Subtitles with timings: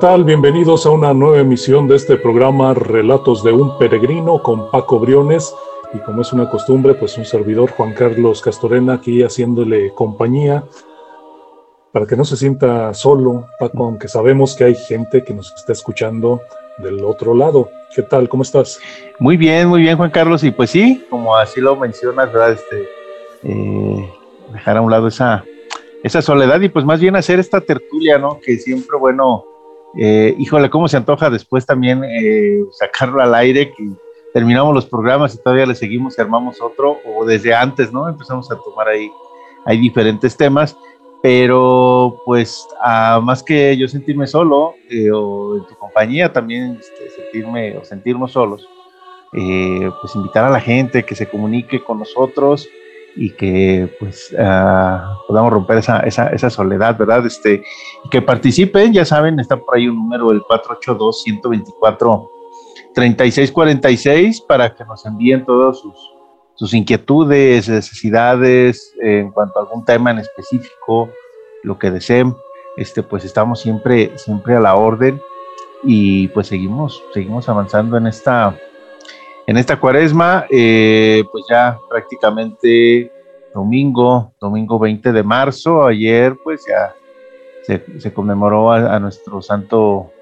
[0.00, 0.24] Tal?
[0.24, 5.54] Bienvenidos a una nueva emisión de este programa Relatos de un Peregrino con Paco Briones
[5.92, 10.64] y como es una costumbre, pues un servidor Juan Carlos Castorena aquí haciéndole compañía
[11.92, 15.72] para que no se sienta solo, Paco, aunque sabemos que hay gente que nos está
[15.72, 16.40] escuchando
[16.78, 17.68] del otro lado.
[17.94, 18.26] ¿Qué tal?
[18.26, 18.80] ¿Cómo estás?
[19.18, 20.42] Muy bien, muy bien, Juan Carlos.
[20.44, 22.52] Y pues sí, como así lo mencionas, ¿verdad?
[22.52, 22.88] Este,
[23.42, 24.10] eh,
[24.50, 25.44] dejar a un lado esa,
[26.02, 28.40] esa soledad y pues más bien hacer esta tertulia, ¿no?
[28.40, 29.44] Que siempre, bueno,
[29.96, 33.88] eh, híjole, cómo se antoja después también eh, sacarlo al aire, que
[34.32, 38.08] terminamos los programas y todavía le seguimos y armamos otro, o desde antes, ¿no?
[38.08, 39.10] Empezamos a tomar ahí,
[39.64, 40.76] hay diferentes temas,
[41.22, 42.66] pero pues
[43.22, 48.32] más que yo sentirme solo eh, o en tu compañía también este, sentirme o sentirnos
[48.32, 48.66] solos,
[49.32, 52.68] pues invitar a la gente que se comunique con nosotros,
[53.16, 57.26] y que pues uh, podamos romper esa, esa, esa, soledad, ¿verdad?
[57.26, 57.62] Este,
[58.10, 60.42] que participen, ya saben, está por ahí un número, el
[62.94, 65.94] 482-124-3646, para que nos envíen todas sus,
[66.54, 71.08] sus inquietudes, necesidades en cuanto a algún tema en específico,
[71.62, 72.34] lo que deseen,
[72.76, 75.20] este, pues estamos siempre, siempre a la orden
[75.82, 78.56] y pues seguimos, seguimos avanzando en esta
[79.50, 83.10] en esta cuaresma, eh, pues ya prácticamente
[83.52, 86.94] domingo, domingo 20 de marzo, ayer pues ya
[87.98, 90.12] se, conmemoró a, nuestro santo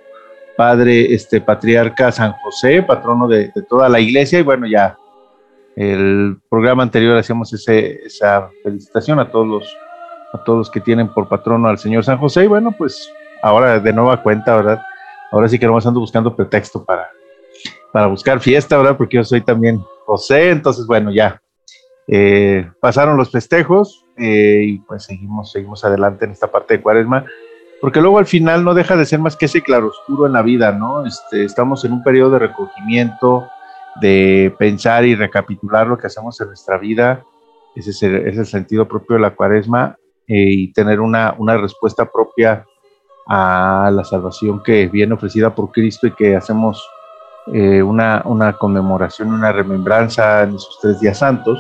[0.57, 4.97] padre, este patriarca San José, patrono de, toda la iglesia, y bueno, ya
[5.77, 9.77] el programa anterior hacíamos ese, esa felicitación a todos los
[10.33, 13.13] a todos los que tienen por patrono al Señor San José, y bueno, pues
[13.43, 14.81] ahora de nueva cuenta, ¿verdad?
[15.31, 17.11] Ahora sí que no ando buscando pretexto para,
[17.99, 18.97] para buscar fiesta, ¿verdad?
[18.97, 21.43] Porque yo soy también José, entonces bueno, ya
[22.07, 27.25] eh, pasaron los festejos eh, y pues seguimos, seguimos adelante en esta parte de cuaresma,
[27.81, 30.71] porque luego al final no deja de ser más que ese claroscuro en la vida,
[30.71, 31.05] ¿no?
[31.05, 33.49] Este, estamos en un periodo de recogimiento,
[34.01, 37.25] de pensar y recapitular lo que hacemos en nuestra vida,
[37.75, 39.97] ese es el, sentido propio de la cuaresma
[40.29, 42.65] eh, y tener una, una respuesta propia
[43.27, 46.81] a la salvación que viene ofrecida por Cristo y que hacemos
[47.53, 51.59] eh, una, una, conmemoración, una remembranza en esos tres días santos,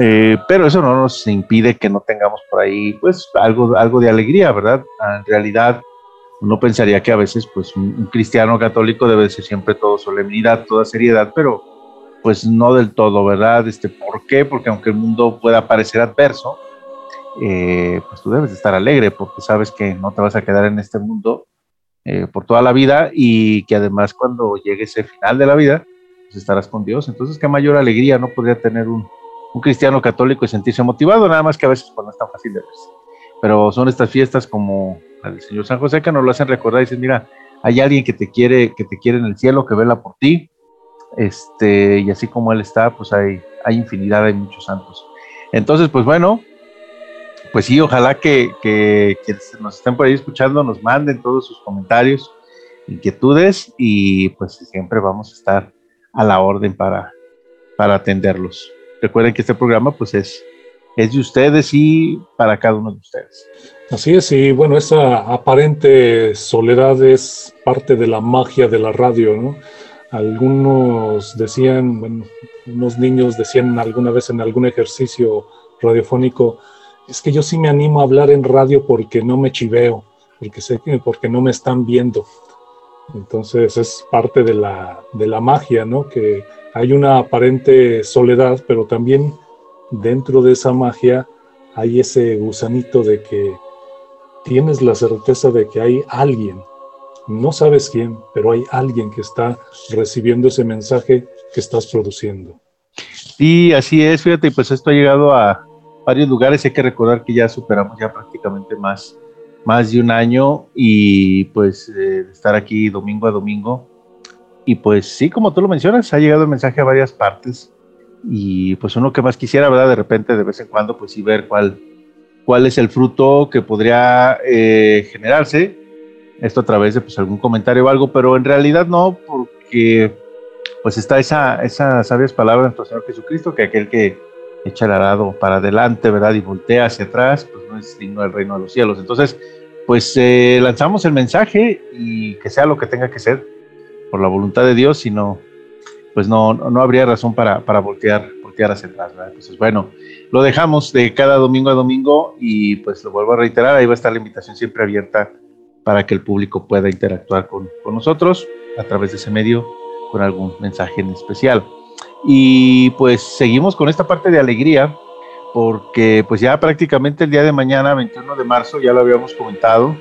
[0.00, 4.10] eh, pero eso no nos impide que no tengamos por ahí pues algo, algo de
[4.10, 4.82] alegría, ¿verdad?
[5.18, 5.80] En realidad
[6.40, 10.84] uno pensaría que a veces pues un, cristiano católico debe ser siempre todo solemnidad, toda
[10.84, 11.62] seriedad, pero
[12.22, 13.68] pues no del todo, ¿verdad?
[13.68, 14.44] Este, ¿Por qué?
[14.44, 16.58] Porque aunque el mundo pueda parecer adverso,
[17.42, 20.78] eh, pues tú debes estar alegre porque sabes que no te vas a quedar en
[20.78, 21.46] este mundo
[22.04, 25.86] eh, por toda la vida y que además cuando llegue ese final de la vida,
[26.26, 27.08] pues estarás con Dios.
[27.08, 29.08] Entonces, qué mayor alegría no podría tener un,
[29.62, 32.52] cristiano católico y sentirse motivado, nada más que a veces pues, no es tan fácil
[32.52, 32.88] de verse.
[33.40, 36.86] Pero son estas fiestas como la Señor San José que nos lo hacen recordar y
[36.86, 37.28] dicen, mira,
[37.62, 40.50] hay alguien que te quiere, que te quiere en el cielo, que vela por ti,
[41.16, 45.06] este, y así como Él está, pues hay, hay infinidad, hay muchos santos.
[45.52, 46.40] Entonces, pues bueno,
[47.54, 49.16] pues sí, ojalá que, que,
[49.60, 52.28] nos estén por ahí escuchando, nos manden todos sus comentarios,
[52.88, 55.72] inquietudes y pues siempre vamos a estar
[56.12, 57.12] a la orden para,
[57.76, 58.72] para atenderlos.
[59.00, 60.42] Recuerden que este programa pues es,
[60.96, 63.48] es de ustedes y para cada uno de ustedes.
[63.88, 69.36] Así es, y bueno, esa aparente soledad es parte de la magia de la radio,
[69.36, 69.56] ¿no?
[70.10, 72.24] Algunos decían, bueno,
[72.66, 75.46] unos niños decían alguna vez en algún ejercicio
[75.80, 76.58] radiofónico,
[77.08, 80.04] es que yo sí me animo a hablar en radio porque no me chiveo,
[80.38, 82.24] porque sé que porque no me están viendo.
[83.14, 86.08] Entonces es parte de la, de la magia, ¿no?
[86.08, 89.34] Que hay una aparente soledad, pero también
[89.90, 91.28] dentro de esa magia
[91.74, 93.54] hay ese gusanito de que
[94.44, 96.60] tienes la certeza de que hay alguien,
[97.26, 99.58] no sabes quién, pero hay alguien que está
[99.90, 102.60] recibiendo ese mensaje que estás produciendo.
[103.38, 105.66] Y así es, fíjate, pues esto ha llegado a,
[106.04, 106.64] varios lugares.
[106.64, 109.18] Hay que recordar que ya superamos ya prácticamente más
[109.64, 113.88] más de un año y pues eh, estar aquí domingo a domingo.
[114.64, 117.72] Y pues sí, como tú lo mencionas, ha llegado el mensaje a varias partes
[118.28, 119.88] y pues uno que más quisiera, ¿verdad?
[119.88, 121.78] De repente, de vez en cuando, pues sí ver cuál,
[122.44, 125.78] cuál es el fruto que podría eh, generarse.
[126.40, 130.14] Esto a través de pues, algún comentario o algo, pero en realidad no, porque
[130.82, 134.18] pues está esa, esas sabias palabras de nuestro Señor Jesucristo, que aquel que
[134.64, 136.34] echa el arado para adelante, ¿verdad?
[136.34, 138.98] Y voltea hacia atrás, pues no es digno del reino de los cielos.
[138.98, 139.38] Entonces,
[139.86, 143.46] pues eh, lanzamos el mensaje y que sea lo que tenga que ser,
[144.10, 145.38] por la voluntad de Dios, sino
[146.14, 149.10] pues no, no habría razón para, para voltear, voltear hacia atrás.
[149.10, 149.28] ¿verdad?
[149.28, 149.90] Entonces, bueno,
[150.30, 153.92] lo dejamos de cada domingo a domingo y pues lo vuelvo a reiterar, ahí va
[153.92, 155.32] a estar la invitación siempre abierta
[155.82, 158.46] para que el público pueda interactuar con, con nosotros
[158.78, 159.66] a través de ese medio
[160.12, 161.64] con algún mensaje en especial.
[162.26, 164.96] Y pues seguimos con esta parte de alegría,
[165.52, 169.96] porque pues ya prácticamente el día de mañana, 21 de marzo, ya lo habíamos comentado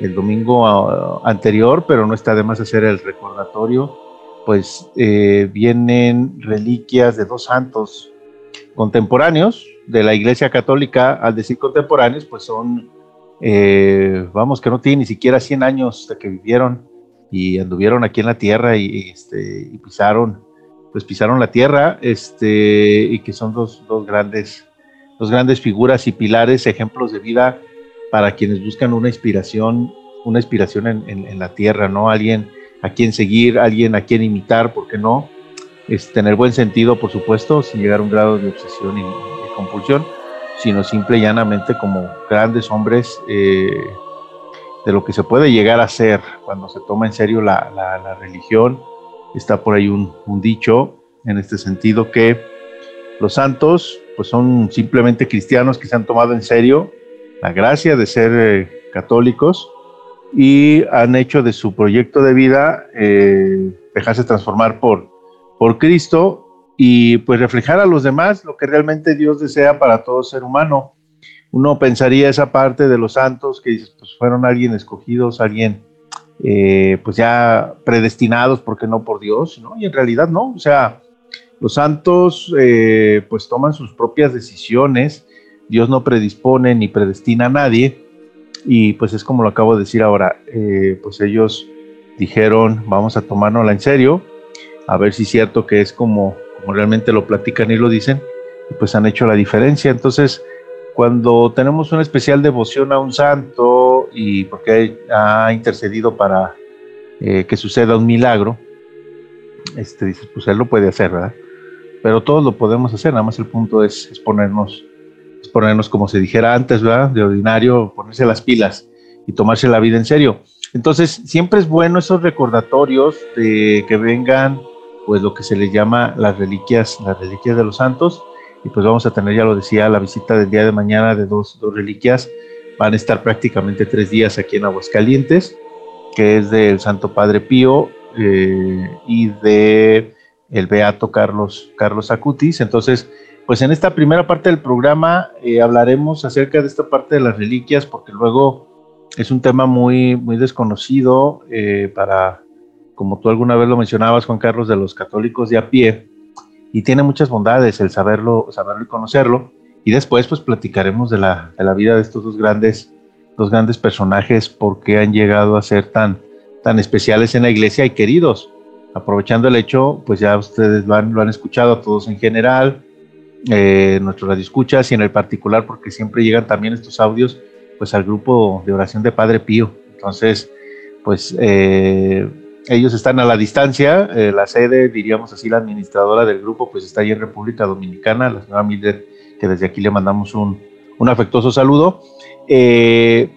[0.00, 4.04] el domingo ah, anterior, pero no está de más hacer el recordatorio
[4.44, 8.12] pues eh, vienen reliquias de dos santos
[8.74, 11.14] contemporáneos de la Iglesia Católica.
[11.14, 12.90] Al decir contemporáneos, pues son,
[13.40, 16.88] eh, vamos, que no tienen ni siquiera 100 años de que vivieron
[17.30, 20.42] y anduvieron aquí en la tierra y, este, y pisaron,
[20.94, 24.64] pues pisaron la tierra, este, y que son dos, dos, grandes,
[25.18, 27.58] dos grandes figuras y pilares, ejemplos de vida
[28.12, 29.92] para quienes buscan una inspiración,
[30.24, 32.08] una inspiración en, en, en la tierra, ¿no?
[32.08, 32.48] Alguien
[32.80, 35.28] a quien seguir, alguien a quien imitar, ¿por qué no?
[35.88, 39.02] Es tener buen sentido, por supuesto, sin llegar a un grado de obsesión y,
[39.56, 40.06] compulsión,
[40.58, 43.68] sino simple y llanamente como grandes hombres eh,
[44.84, 48.14] de lo que se puede llegar a ser cuando se toma en serio la, la,
[48.14, 48.80] religión.
[49.34, 52.40] Está por ahí un, dicho en este sentido que
[53.20, 56.92] los santos pues son simplemente cristianos que se han tomado en serio
[57.42, 59.68] la gracia de ser eh, católicos
[60.32, 65.08] y han hecho de su proyecto de vida eh, dejarse transformar por,
[65.58, 66.44] por Cristo
[66.76, 70.94] y pues reflejar a los demás lo que realmente Dios desea para todo ser humano.
[71.50, 75.84] Uno pensaría esa parte de los santos que pues fueron alguien escogidos, alguien
[76.42, 79.74] eh, pues ya predestinados, porque no por Dios, ¿no?
[79.78, 81.00] Y en realidad no, o sea,
[81.60, 85.26] los santos eh, pues toman sus propias decisiones,
[85.68, 88.04] Dios no predispone ni predestina a nadie,
[88.64, 91.66] y pues es como lo acabo de decir ahora, eh, pues ellos
[92.18, 94.22] dijeron, vamos a tomárnosla en serio,
[94.86, 98.22] a ver si es cierto que es como, como realmente lo platican y lo dicen,
[98.70, 99.90] y pues han hecho la diferencia.
[99.90, 100.42] Entonces,
[100.94, 106.54] cuando tenemos una especial devoción a un santo y porque ha intercedido para
[107.20, 108.56] eh, que suceda un milagro,
[109.76, 111.34] este, dices, pues él lo puede hacer, ¿verdad?
[112.02, 114.84] Pero todos lo podemos hacer, nada más el punto es, es ponernos
[115.54, 117.10] ponernos, como se dijera antes, ¿verdad?
[117.10, 118.86] De ordinario, ponerse las pilas
[119.26, 120.40] y tomarse la vida en serio.
[120.74, 124.60] Entonces, siempre es bueno esos recordatorios de que vengan,
[125.06, 128.22] pues lo que se les llama las reliquias, las reliquias de los santos.
[128.64, 131.26] Y pues vamos a tener, ya lo decía, la visita del día de mañana de
[131.26, 132.28] dos, dos reliquias.
[132.78, 135.56] Van a estar prácticamente tres días aquí en Aguascalientes,
[136.16, 140.14] que es del Santo Padre Pío eh, y de
[140.50, 142.60] el Beato Carlos, Carlos Acutis.
[142.60, 143.10] Entonces,
[143.46, 147.36] pues en esta primera parte del programa eh, hablaremos acerca de esta parte de las
[147.36, 152.42] reliquias, porque luego es un tema muy, muy desconocido eh, para,
[152.94, 156.08] como tú alguna vez lo mencionabas, Juan Carlos, de los católicos de a pie,
[156.74, 159.52] y tiene muchas bondades el saberlo, saberlo y conocerlo.
[159.84, 162.92] Y después, pues platicaremos de la, de la vida de estos dos grandes,
[163.38, 166.18] dos grandes personajes, por qué han llegado a ser tan,
[166.64, 168.50] tan especiales en la iglesia y queridos.
[168.92, 172.82] Aprovechando el hecho, pues ya ustedes lo han, lo han escuchado a todos en general,
[173.48, 177.38] eh, nuestros radioescuchas y en el particular porque siempre llegan también estos audios
[177.78, 179.70] pues al grupo de oración de Padre Pío.
[179.92, 180.50] Entonces,
[181.04, 182.28] pues eh,
[182.68, 186.84] ellos están a la distancia, eh, la sede, diríamos así, la administradora del grupo, pues
[186.84, 189.02] está ahí en República Dominicana, la señora Mildred,
[189.38, 190.60] que desde aquí le mandamos un,
[190.98, 192.00] un afectuoso saludo.
[192.48, 193.30] Eh,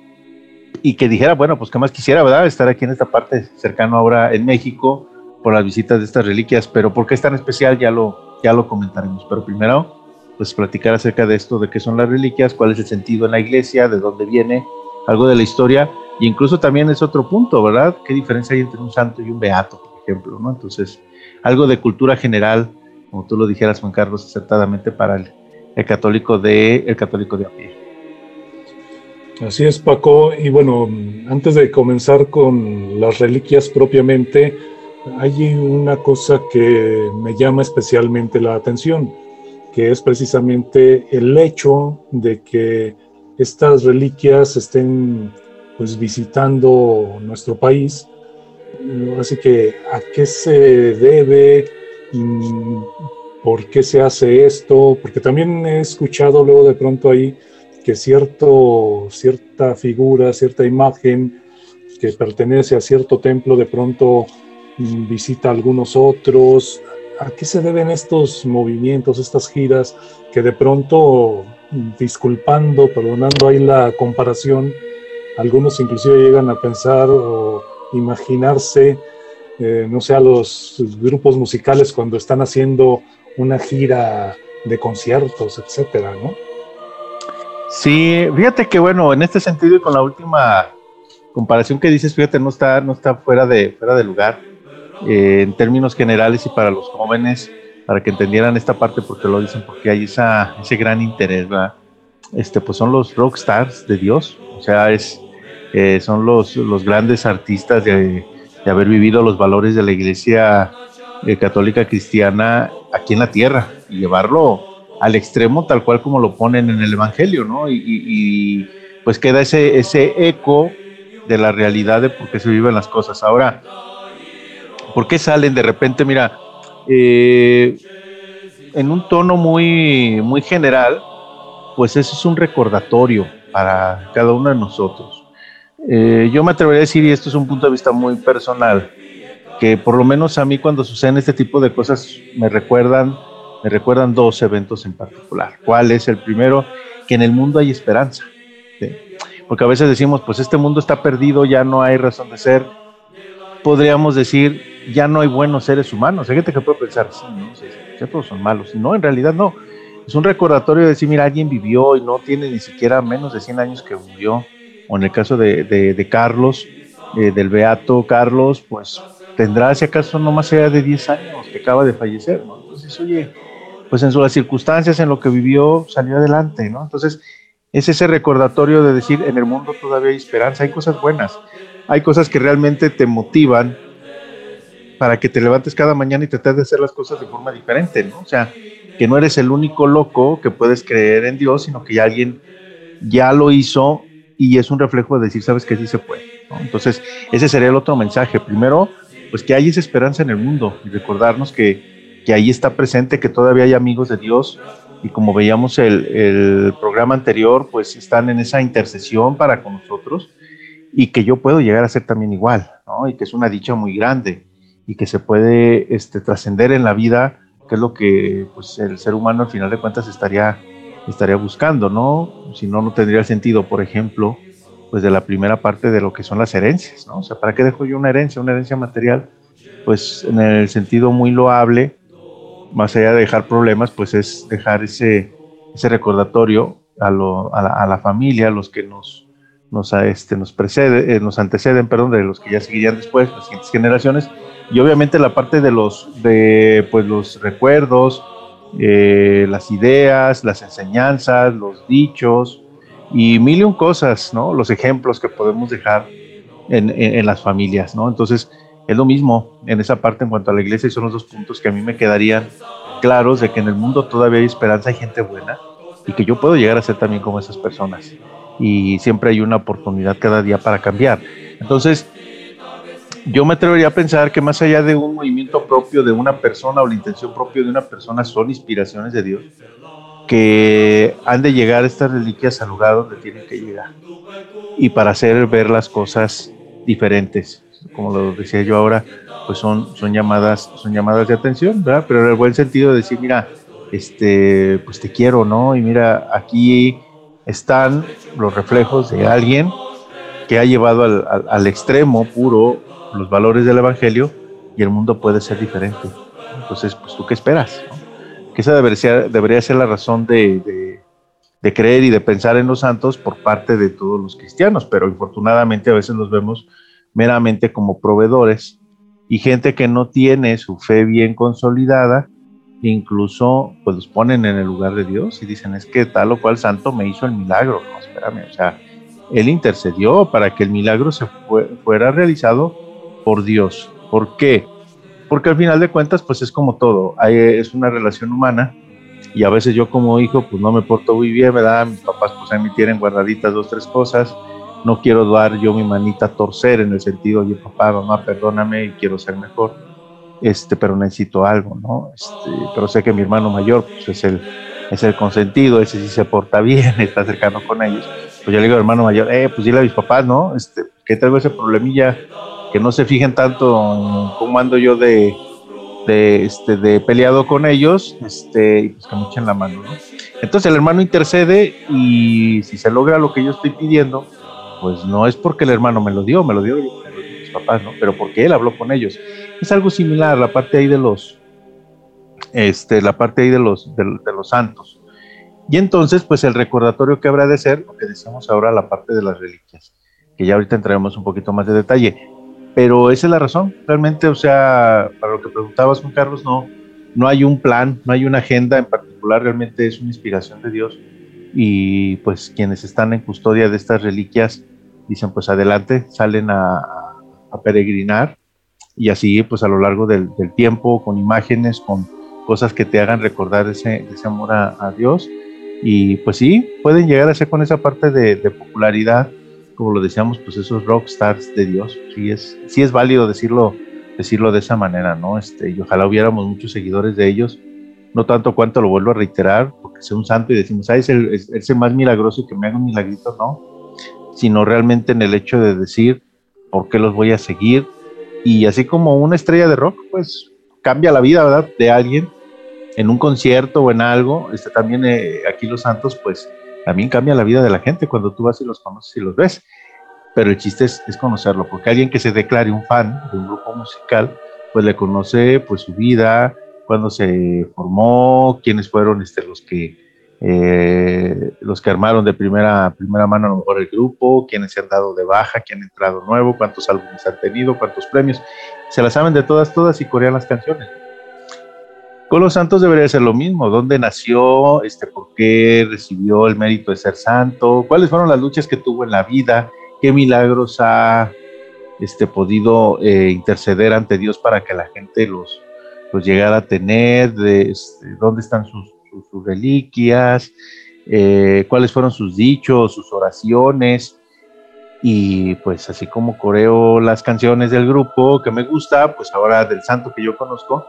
[0.82, 2.46] y que dijera, bueno, pues qué más quisiera, ¿verdad?
[2.46, 5.10] Estar aquí en esta parte cercano ahora en México
[5.44, 7.78] por las visitas de estas reliquias, pero ¿por qué es tan especial?
[7.80, 9.26] Ya lo, ya lo comentaremos.
[9.30, 9.98] Pero primero,
[10.38, 13.32] pues platicar acerca de esto, de qué son las reliquias, cuál es el sentido en
[13.32, 14.64] la iglesia, de dónde viene,
[15.08, 17.98] algo de la historia, e incluso también es otro punto, ¿verdad?
[18.06, 20.52] ¿Qué diferencia hay entre un santo y un beato, por ejemplo, ¿no?
[20.52, 21.00] Entonces,
[21.44, 22.70] algo de cultura general,
[23.10, 25.32] como tú lo dijeras, Juan Carlos, acertadamente para el,
[25.76, 27.78] el católico de el católico de a pie.
[29.46, 30.32] Así es, Paco.
[30.34, 30.90] Y bueno,
[31.30, 34.58] antes de comenzar con las reliquias propiamente,
[35.20, 39.12] hay una cosa que me llama especialmente la atención
[39.78, 42.96] que es precisamente el hecho de que
[43.38, 45.32] estas reliquias estén
[45.78, 48.08] pues visitando nuestro país.
[49.20, 50.52] Así que, ¿a qué se
[50.96, 51.66] debe?
[53.44, 54.98] ¿Por qué se hace esto?
[55.02, 57.38] Porque también he escuchado luego de pronto ahí
[57.84, 61.42] que cierto, cierta figura, cierta imagen
[62.02, 64.26] que pertenece a cierto templo de pronto
[64.78, 66.82] mm, visita algunos otros.
[67.20, 69.96] ¿A qué se deben estos movimientos, estas giras
[70.34, 74.74] que de pronto, mm, disculpando, perdonando ahí la comparación,
[75.38, 77.64] algunos inclusive llegan a pensar o
[77.94, 78.98] imaginarse,
[79.60, 83.02] eh, no sé, a los grupos musicales cuando están haciendo
[83.38, 86.34] una gira de conciertos, etcétera, ¿no?
[87.70, 90.68] Sí, fíjate que bueno, en este sentido y con la última
[91.34, 94.40] comparación que dices, fíjate, no está, no está fuera de, fuera de lugar
[95.06, 97.52] eh, en términos generales y para los jóvenes,
[97.86, 101.76] para que entendieran esta parte, porque lo dicen, porque hay esa, ese gran interés, ¿verdad?
[102.34, 105.22] Este, pues son los rockstars de Dios, o sea, es,
[105.74, 108.26] eh, son los, los grandes artistas de,
[108.64, 110.72] de, haber vivido los valores de la iglesia
[111.26, 114.64] eh, católica cristiana aquí en la tierra y llevarlo
[115.00, 117.70] al extremo tal cual como lo ponen en el Evangelio, ¿no?
[117.70, 118.70] Y,
[119.04, 120.70] pues queda ese, ese eco
[121.28, 123.24] de la realidad de por qué se viven las cosas.
[123.24, 123.64] Ahora,
[124.94, 126.04] ¿por qué salen de repente?
[126.04, 126.38] Mira,
[126.90, 127.78] eh,
[128.74, 131.02] en un tono muy, muy general,
[131.78, 135.17] pues eso es un recordatorio para cada uno de nosotros.
[135.90, 138.92] Eh, yo me atrevería a decir, y esto es un punto de vista muy personal,
[139.60, 143.18] que por lo menos a mí cuando suceden este tipo de cosas me recuerdan,
[143.64, 145.60] me recuerdan dos eventos en particular.
[145.66, 146.66] ¿Cuál es el primero?
[147.08, 148.24] Que en el mundo hay esperanza.
[148.80, 148.96] ¿sí?
[149.48, 152.66] porque a veces decimos, pues este mundo está perdido, ya no hay razón de ser.
[153.64, 154.62] Podríamos decir,
[154.94, 156.30] ya no hay buenos seres humanos.
[156.30, 157.52] Hay gente que puede pensar, sí, ¿no?
[158.00, 158.76] ya todos son malos.
[158.76, 159.54] No, en realidad no.
[160.06, 163.42] Es un recordatorio de decir, mira, alguien vivió y no tiene ni siquiera menos de
[163.42, 164.46] 100 años que murió.
[164.88, 166.74] O en el caso de, de, Carlos,
[167.14, 171.60] eh, del Beato Carlos, pues tendrá, si acaso, no más allá de 10 años que
[171.60, 172.58] acaba de fallecer, ¿no?
[172.58, 173.36] Entonces, oye,
[173.90, 176.84] pues en sus circunstancias, en lo que vivió, salió adelante, ¿no?
[176.84, 177.22] Entonces,
[177.72, 181.44] es ese recordatorio de decir, en el mundo todavía hay esperanza, hay cosas buenas,
[181.86, 183.82] hay cosas que realmente te motivan
[184.98, 188.04] para que te levantes cada mañana y trates de hacer las cosas de forma diferente,
[188.04, 188.22] ¿no?
[188.22, 188.56] O sea,
[188.98, 192.42] que no eres el único loco que puedes creer en Dios, sino que alguien
[193.00, 196.60] ya lo hizo y es un reflejo de decir, sabes que sí se puede, ¿no?
[196.60, 197.02] Entonces,
[197.32, 198.40] ese sería el otro mensaje.
[198.40, 198.90] Primero,
[199.30, 203.20] pues que hay esa esperanza en el mundo y recordarnos que, que ahí está presente,
[203.20, 204.60] que todavía hay amigos de Dios
[205.04, 210.30] y como veíamos el, el, programa anterior, pues están en esa intercesión para con nosotros
[210.94, 213.08] y que yo puedo llegar a ser también igual, ¿no?
[213.08, 214.48] Y que es una dicha muy grande
[214.88, 218.98] y que se puede este, trascender en la vida, que es lo que pues, el
[218.98, 220.58] ser humano al final de cuentas estaría,
[221.12, 222.54] estaría buscando, ¿no?
[222.54, 224.38] Si no, no tendría sentido, por ejemplo,
[224.92, 227.20] pues de la primera parte de lo que son las herencias, ¿no?
[227.20, 229.30] O sea, ¿para qué dejo yo una herencia, una herencia material?
[229.86, 231.98] Pues en el sentido muy loable,
[232.74, 235.34] más allá de dejar problemas, pues es dejar ese,
[235.74, 239.28] ese recordatorio a, lo, a, la, familia, a los que nos,
[239.72, 243.46] nos, este, nos, precede, eh, nos anteceden, perdón, de los que ya seguirían después, las
[243.46, 244.30] siguientes generaciones,
[244.72, 248.24] y obviamente la parte de los, de, pues, los recuerdos,
[248.80, 252.62] eh, las ideas, las enseñanzas, los dichos
[253.12, 254.54] y mil y un cosas, ¿no?
[254.54, 256.08] Los ejemplos que podemos dejar
[256.70, 258.10] en, en, las familias, ¿no?
[258.10, 258.50] Entonces,
[258.88, 261.24] es lo mismo en esa parte en cuanto a la iglesia y son los dos
[261.24, 262.48] puntos que a mí me quedarían
[263.02, 265.58] claros de que en el mundo todavía hay esperanza, hay gente buena
[266.06, 268.14] y que yo puedo llegar a ser también como esas personas.
[268.60, 271.20] Y siempre hay una oportunidad cada día para cambiar.
[271.60, 272.10] Entonces,
[273.32, 276.82] yo me atrevería a pensar que más allá de un movimiento propio de una persona
[276.82, 279.42] o la intención propia de una persona son inspiraciones de Dios
[280.28, 283.92] que han de llegar estas reliquias al lugar donde tienen que llegar
[284.78, 286.52] y para hacer ver las cosas
[286.86, 289.04] diferentes como lo decía yo ahora,
[289.46, 292.06] pues son, son, llamadas, son llamadas de atención, ¿verdad?
[292.08, 293.48] Pero en el buen sentido de decir, mira,
[293.92, 295.76] este, pues te quiero, ¿no?
[295.76, 297.00] Y mira, aquí
[297.46, 298.06] están
[298.38, 299.72] los reflejos de alguien
[300.48, 302.78] que ha llevado al, al, extremo puro
[303.18, 304.32] los valores del Evangelio
[304.76, 306.08] y el mundo puede ser diferente.
[306.62, 307.84] Entonces, pues tú qué esperas?
[308.54, 311.00] Que esa debería ser, debería ser la razón de, de,
[311.62, 315.08] de, creer y de pensar en los santos por parte de todos los cristianos, pero
[315.08, 316.68] infortunadamente a veces los vemos
[317.14, 318.80] meramente como proveedores
[319.30, 322.30] y gente que no tiene su fe bien consolidada,
[322.82, 326.42] incluso pues los ponen en el lugar de Dios y dicen es que tal o
[326.42, 328.80] cual santo me hizo el milagro, no, espérame, o sea,
[329.32, 331.26] él intercedió para que el milagro se
[331.84, 332.87] fuera realizado
[333.28, 333.90] por Dios.
[334.10, 334.66] ¿Por qué?
[335.28, 338.74] Porque al final de cuentas pues es como todo, es una relación humana
[339.36, 341.86] y a veces yo como hijo pues no me porto muy bien, ¿verdad?
[341.88, 344.34] Mis papás pues a mí tienen guardaditas dos, tres cosas,
[344.86, 348.86] no quiero dar yo mi manita a torcer en el sentido, oye papá, mamá, perdóname
[348.86, 349.74] y quiero ser mejor,
[350.42, 352.12] este, pero necesito algo, ¿no?
[352.16, 354.42] Este, pero sé que mi hermano mayor pues, es, el,
[354.90, 358.08] es el consentido, ese sí se porta bien, está cercano con ellos.
[358.46, 360.56] Pues yo le digo, hermano mayor, eh, pues dile a mis papás, ¿no?
[360.56, 362.18] Este, que traigo ese problemilla,
[362.72, 365.36] que no se fijen tanto en cómo ando yo de,
[366.08, 369.92] de, este, de peleado con ellos, este, y pues que me echen la mano, ¿no?
[370.42, 374.26] Entonces el hermano intercede y si se logra lo que yo estoy pidiendo,
[374.82, 377.92] pues no es porque el hermano me lo dio, me lo dio mis papás, ¿no?
[378.00, 379.20] Pero porque él habló con ellos.
[379.62, 381.40] Es algo similar, la parte ahí de los,
[382.54, 385.02] este, la parte ahí de los, de, los santos.
[385.70, 389.14] Y entonces, pues el recordatorio que habrá de ser, lo que decimos ahora, la parte
[389.14, 389.94] de las reliquias,
[390.38, 392.30] que ya ahorita entraremos un poquito más de detalle.
[392.78, 396.68] Pero esa es la razón, realmente, o sea, para lo que preguntabas, Juan Carlos, no,
[397.16, 400.70] no hay un plan, no hay una agenda en particular, realmente es una inspiración de
[400.70, 401.00] Dios.
[401.56, 404.64] Y pues quienes están en custodia de estas reliquias
[405.10, 406.84] dicen pues adelante, salen a,
[407.64, 408.38] peregrinar.
[408.96, 412.08] Y así pues a lo largo del, tiempo con imágenes, con
[412.46, 415.28] cosas que te hagan recordar ese, ese amor a, Dios.
[415.82, 419.32] Y pues sí, pueden llegar a ser con esa parte de, popularidad,
[419.78, 423.76] como lo decíamos, pues esos rock stars de Dios, sí es, sí es válido decirlo,
[424.18, 425.38] decirlo de esa manera, ¿no?
[425.38, 427.60] Este, y ojalá hubiéramos muchos seguidores de ellos
[428.18, 431.08] no tanto cuanto lo vuelvo a reiterar, porque sea un santo y decimos, ah, es
[431.08, 433.94] el, es, el más milagroso que me haga un milagrito, no,
[434.36, 436.24] sino realmente en el hecho de decir
[436.72, 437.86] por qué los voy a seguir.
[438.44, 442.28] Y así como una estrella de rock, pues cambia la vida, ¿verdad?, de alguien
[442.96, 446.50] en un concierto o en algo, este, también eh, aquí los santos, pues
[446.88, 449.36] también cambia la vida de la gente cuando tú vas y los conoces y los
[449.36, 449.62] ves.
[450.34, 453.76] Pero el chiste es, conocerlo, porque alguien que se declare un fan de un grupo
[453.76, 454.40] musical,
[454.72, 459.98] pues le conoce pues su vida, cuándo se formó, quiénes fueron este, los que
[460.40, 464.80] eh, los que armaron de primera, primera mano a lo mejor el grupo, quiénes se
[464.80, 468.42] han dado de baja, quién ha entrado nuevo, cuántos álbumes han tenido, cuántos premios.
[468.92, 470.88] Se las saben de todas, todas y corean las canciones.
[472.30, 473.70] Con los santos debería ser lo mismo.
[473.70, 474.84] ¿Dónde nació?
[474.84, 477.86] Este, ¿Por qué recibió el mérito de ser santo?
[477.88, 479.72] ¿Cuáles fueron las luchas que tuvo en la vida?
[480.02, 481.32] ¿Qué milagros ha
[482.00, 485.62] este, podido eh, interceder ante Dios para que la gente los,
[486.12, 488.94] pues llegar a tener, este, dónde están sus,
[489.46, 490.52] reliquias,
[491.08, 494.20] eh, cuáles fueron sus dichos, sus oraciones,
[495.02, 499.82] y pues así como coreo las canciones del grupo que me gusta, pues ahora del
[499.82, 500.86] santo que yo conozco,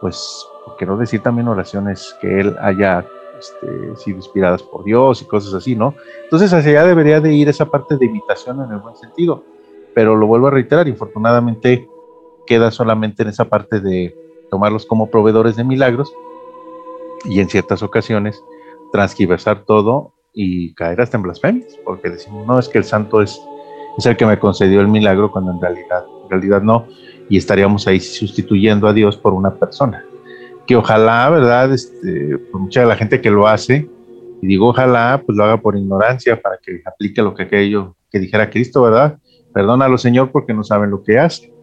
[0.00, 3.06] pues, ¿por qué no decir también oraciones que él haya
[3.38, 5.94] este, sido inspiradas por Dios y cosas así, ¿no?
[6.24, 9.44] Entonces hacia allá debería de ir esa parte de imitación en el buen sentido,
[9.94, 11.88] pero lo vuelvo a reiterar, infortunadamente
[12.46, 14.14] queda solamente en esa parte de
[14.50, 16.12] tomarlos como proveedores de milagros
[17.24, 18.42] y en ciertas ocasiones
[18.92, 23.40] transgiversar todo y caer hasta en blasfemias, porque decimos, no, es que el santo es,
[23.98, 26.86] es el que me concedió el milagro, cuando en realidad, en realidad no,
[27.30, 30.04] y estaríamos ahí sustituyendo a Dios por una persona.
[30.66, 31.72] Que ojalá, ¿verdad?
[31.72, 33.88] Este, por mucha de la gente que lo hace,
[34.42, 38.18] y digo ojalá, pues lo haga por ignorancia, para que aplique lo que aquello que
[38.18, 39.18] dijera Cristo, ¿verdad?
[39.54, 41.54] Perdónalo, Señor, porque no saben lo que hace.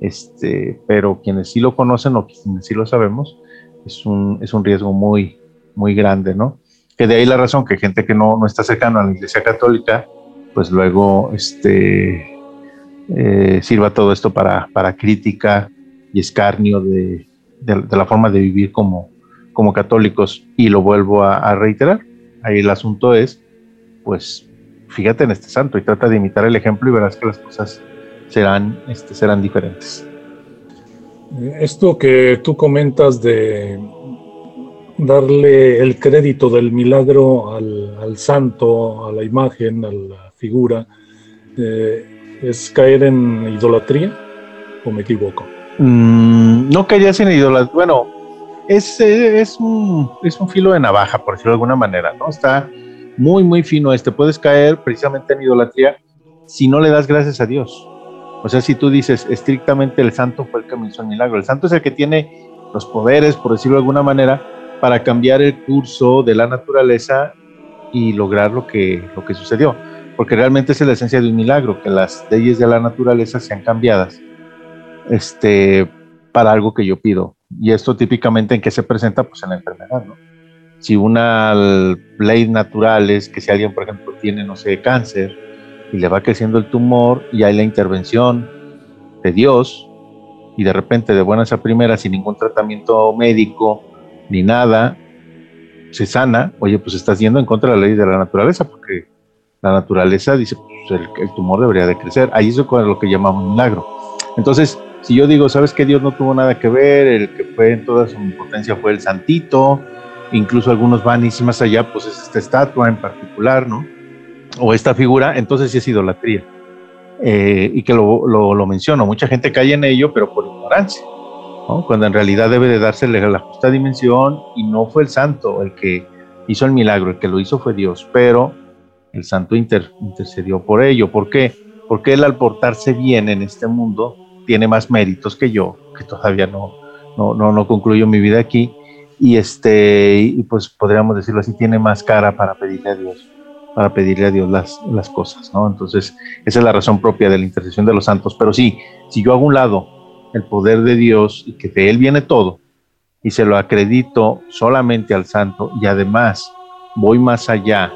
[0.00, 3.38] Este, pero quienes sí lo conocen o quienes sí lo sabemos,
[3.86, 5.38] es un, es un riesgo muy,
[5.76, 6.58] muy grande, ¿no?
[6.98, 9.42] Que de ahí la razón que gente que no, no está cercana a la Iglesia
[9.44, 10.08] Católica,
[10.52, 12.31] pues luego este,
[13.08, 15.70] eh, sirva todo esto para, para crítica
[16.12, 17.26] y escarnio de,
[17.60, 19.10] de, la forma de vivir como,
[19.52, 20.44] como católicos.
[20.56, 22.00] Y lo vuelvo a, reiterar.
[22.42, 23.40] Ahí el asunto es,
[24.04, 24.48] pues,
[24.88, 27.82] fíjate en este santo y trata de imitar el ejemplo y verás que las cosas
[28.28, 30.06] serán, este, serán diferentes.
[31.58, 33.78] Esto que tú comentas de
[34.98, 40.86] darle el crédito del milagro al, santo, a la imagen, a la figura,
[41.56, 42.11] eh,
[42.42, 44.12] ¿es caer en idolatría
[44.84, 45.46] o me equivoco?
[45.78, 47.72] Mm, no caerías en idolatría.
[47.72, 48.06] Bueno,
[48.68, 52.28] es, es, un, es un filo de navaja, por decirlo de alguna manera, ¿no?
[52.28, 52.68] Está
[53.16, 54.12] muy, muy fino este.
[54.12, 55.96] Puedes caer precisamente en idolatría
[56.46, 57.88] si no le das gracias a Dios.
[58.44, 61.44] O sea, si tú dices estrictamente el santo fue el que hizo el milagro, el
[61.44, 64.42] santo es el que tiene los poderes, por decirlo de alguna manera,
[64.80, 67.34] para cambiar el curso de la naturaleza
[67.92, 69.76] y lograr lo que, lo que sucedió.
[70.16, 73.62] Porque realmente es la esencia de un milagro, que las leyes de la naturaleza sean
[73.62, 74.20] cambiadas
[75.08, 75.88] este,
[76.32, 77.36] para algo que yo pido.
[77.60, 80.16] Y esto típicamente en qué se presenta, pues en la enfermedad, ¿no?
[80.78, 81.54] Si una
[82.18, 85.36] ley natural es que si alguien, por ejemplo, tiene, no sé, cáncer,
[85.92, 88.48] y le va creciendo el tumor y hay la intervención
[89.22, 89.86] de Dios
[90.56, 93.84] y de repente de buenas a primeras sin ningún tratamiento médico
[94.28, 94.96] ni nada
[95.90, 99.11] se sana, oye, pues estás yendo en contra de la ley de la naturaleza porque
[99.62, 102.28] la naturaleza dice, pues el, tumor debería de crecer.
[102.32, 103.86] Ahí es lo que llamamos milagro.
[104.36, 107.06] Entonces, si yo digo, ¿sabes que Dios no tuvo nada que ver?
[107.06, 109.80] El que fue en toda su potencia fue el santito,
[110.32, 113.86] incluso algunos van y más allá, pues es esta estatua en particular, ¿no?
[114.58, 116.44] O esta figura, entonces sí es idolatría.
[117.22, 121.02] Eh, y que lo, lo, menciono, mucha gente cae en ello, pero por ignorancia,
[121.68, 121.84] ¿no?
[121.86, 125.72] cuando en realidad debe de dársele la justa dimensión y no fue el santo el
[125.76, 126.04] que
[126.48, 128.52] hizo el milagro, el que lo hizo fue Dios, pero
[129.12, 131.12] el santo intercedió por ello.
[131.12, 131.52] ¿Por qué?
[131.88, 136.46] Porque él al portarse bien en este mundo tiene más méritos que yo, que todavía
[136.46, 136.72] no,
[137.16, 138.74] no, no, concluyo mi vida aquí,
[139.20, 143.28] y este, y pues podríamos decirlo así, tiene más cara para pedirle a Dios,
[143.74, 145.66] para pedirle a Dios las, las cosas, ¿no?
[145.66, 148.34] Entonces, esa es la razón propia de la intercesión de los santos.
[148.38, 148.78] Pero sí,
[149.10, 149.86] si yo hago un lado
[150.34, 152.58] el poder de Dios y que de Él viene todo,
[153.22, 156.52] y se lo acredito solamente al santo, y además
[156.96, 157.92] voy más allá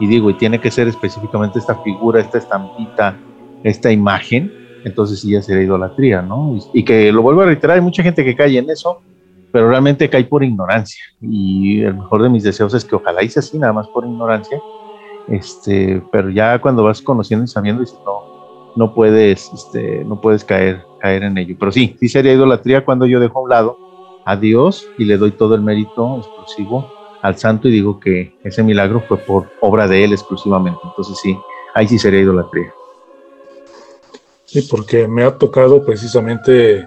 [0.00, 3.16] y digo, y tiene que ser específicamente esta figura, esta estampita,
[3.62, 4.52] esta imagen,
[4.84, 6.56] entonces sí ya sería idolatría, ¿no?
[6.56, 9.00] Y, y, que lo vuelvo a reiterar, hay mucha gente que cae en eso,
[9.52, 11.02] pero realmente cae por ignorancia.
[11.20, 14.60] Y el mejor de mis deseos es que ojalá hice así, nada más por ignorancia.
[15.28, 20.44] Este, pero ya cuando vas conociendo y sabiendo, dices, no, no puedes, este, no puedes
[20.44, 21.56] caer, caer en ello.
[21.58, 23.78] Pero sí, sí sería idolatría cuando yo dejo a un lado
[24.24, 26.90] a Dios y le doy todo el mérito exclusivo
[27.24, 30.80] al santo y digo que ese milagro fue por obra de él exclusivamente.
[30.84, 31.34] Entonces sí,
[31.72, 32.70] ahí sí sería idolatría.
[34.44, 36.86] Sí, porque me ha tocado precisamente eh,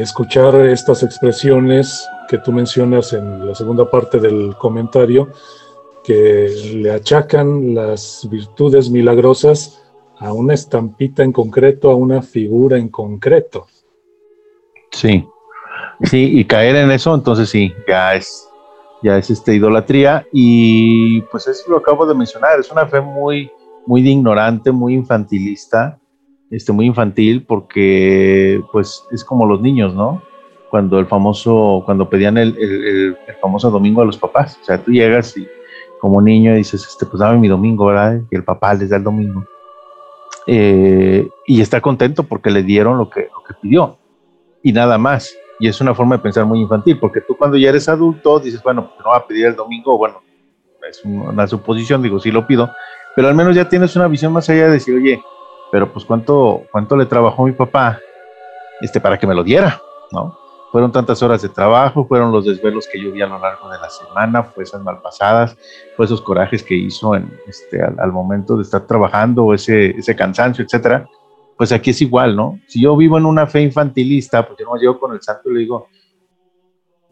[0.00, 5.28] escuchar estas expresiones que tú mencionas en la segunda parte del comentario,
[6.02, 9.80] que le achacan las virtudes milagrosas
[10.18, 13.68] a una estampita en concreto, a una figura en concreto.
[14.90, 15.24] Sí,
[16.02, 18.48] sí, y caer en eso, entonces sí, ya es,
[19.02, 23.50] ya es este idolatría, y pues eso lo acabo de mencionar, es una fe muy,
[23.86, 25.98] muy ignorante, muy infantilista,
[26.52, 30.22] este, muy infantil porque pues es como los niños, ¿no?
[30.70, 34.92] Cuando el famoso, cuando pedían el, el, famoso domingo a los papás, o sea, tú
[34.92, 35.46] llegas y
[36.00, 38.20] como niño dices, este, pues dame mi domingo, ¿verdad?
[38.30, 39.44] Y el papá les da el domingo.
[40.46, 43.98] Eh, y está contento porque le dieron lo que, lo que pidió
[44.62, 45.34] y nada más.
[45.62, 48.60] Y es una forma de pensar muy infantil, porque tú cuando ya eres adulto dices,
[48.64, 50.20] bueno, pues no va a pedir el domingo, bueno,
[50.90, 52.68] es una suposición, digo, sí lo pido,
[53.14, 55.22] pero al menos ya tienes una visión más allá de decir, oye,
[55.70, 58.00] pero pues cuánto, cuánto le trabajó mi papá
[58.80, 60.36] este, para que me lo diera, ¿no?
[60.72, 63.78] Fueron tantas horas de trabajo, fueron los desvelos que yo vi a lo largo de
[63.78, 65.56] la semana, fue esas malpasadas,
[65.96, 70.64] fue esos corajes que hizo en, este, al, momento de estar trabajando, ese, ese cansancio,
[70.64, 71.08] etcétera.
[71.62, 72.58] Pues aquí es igual, ¿no?
[72.66, 75.48] Si yo vivo en una fe infantilista, pues yo no me llevo con el santo
[75.48, 75.86] y le digo,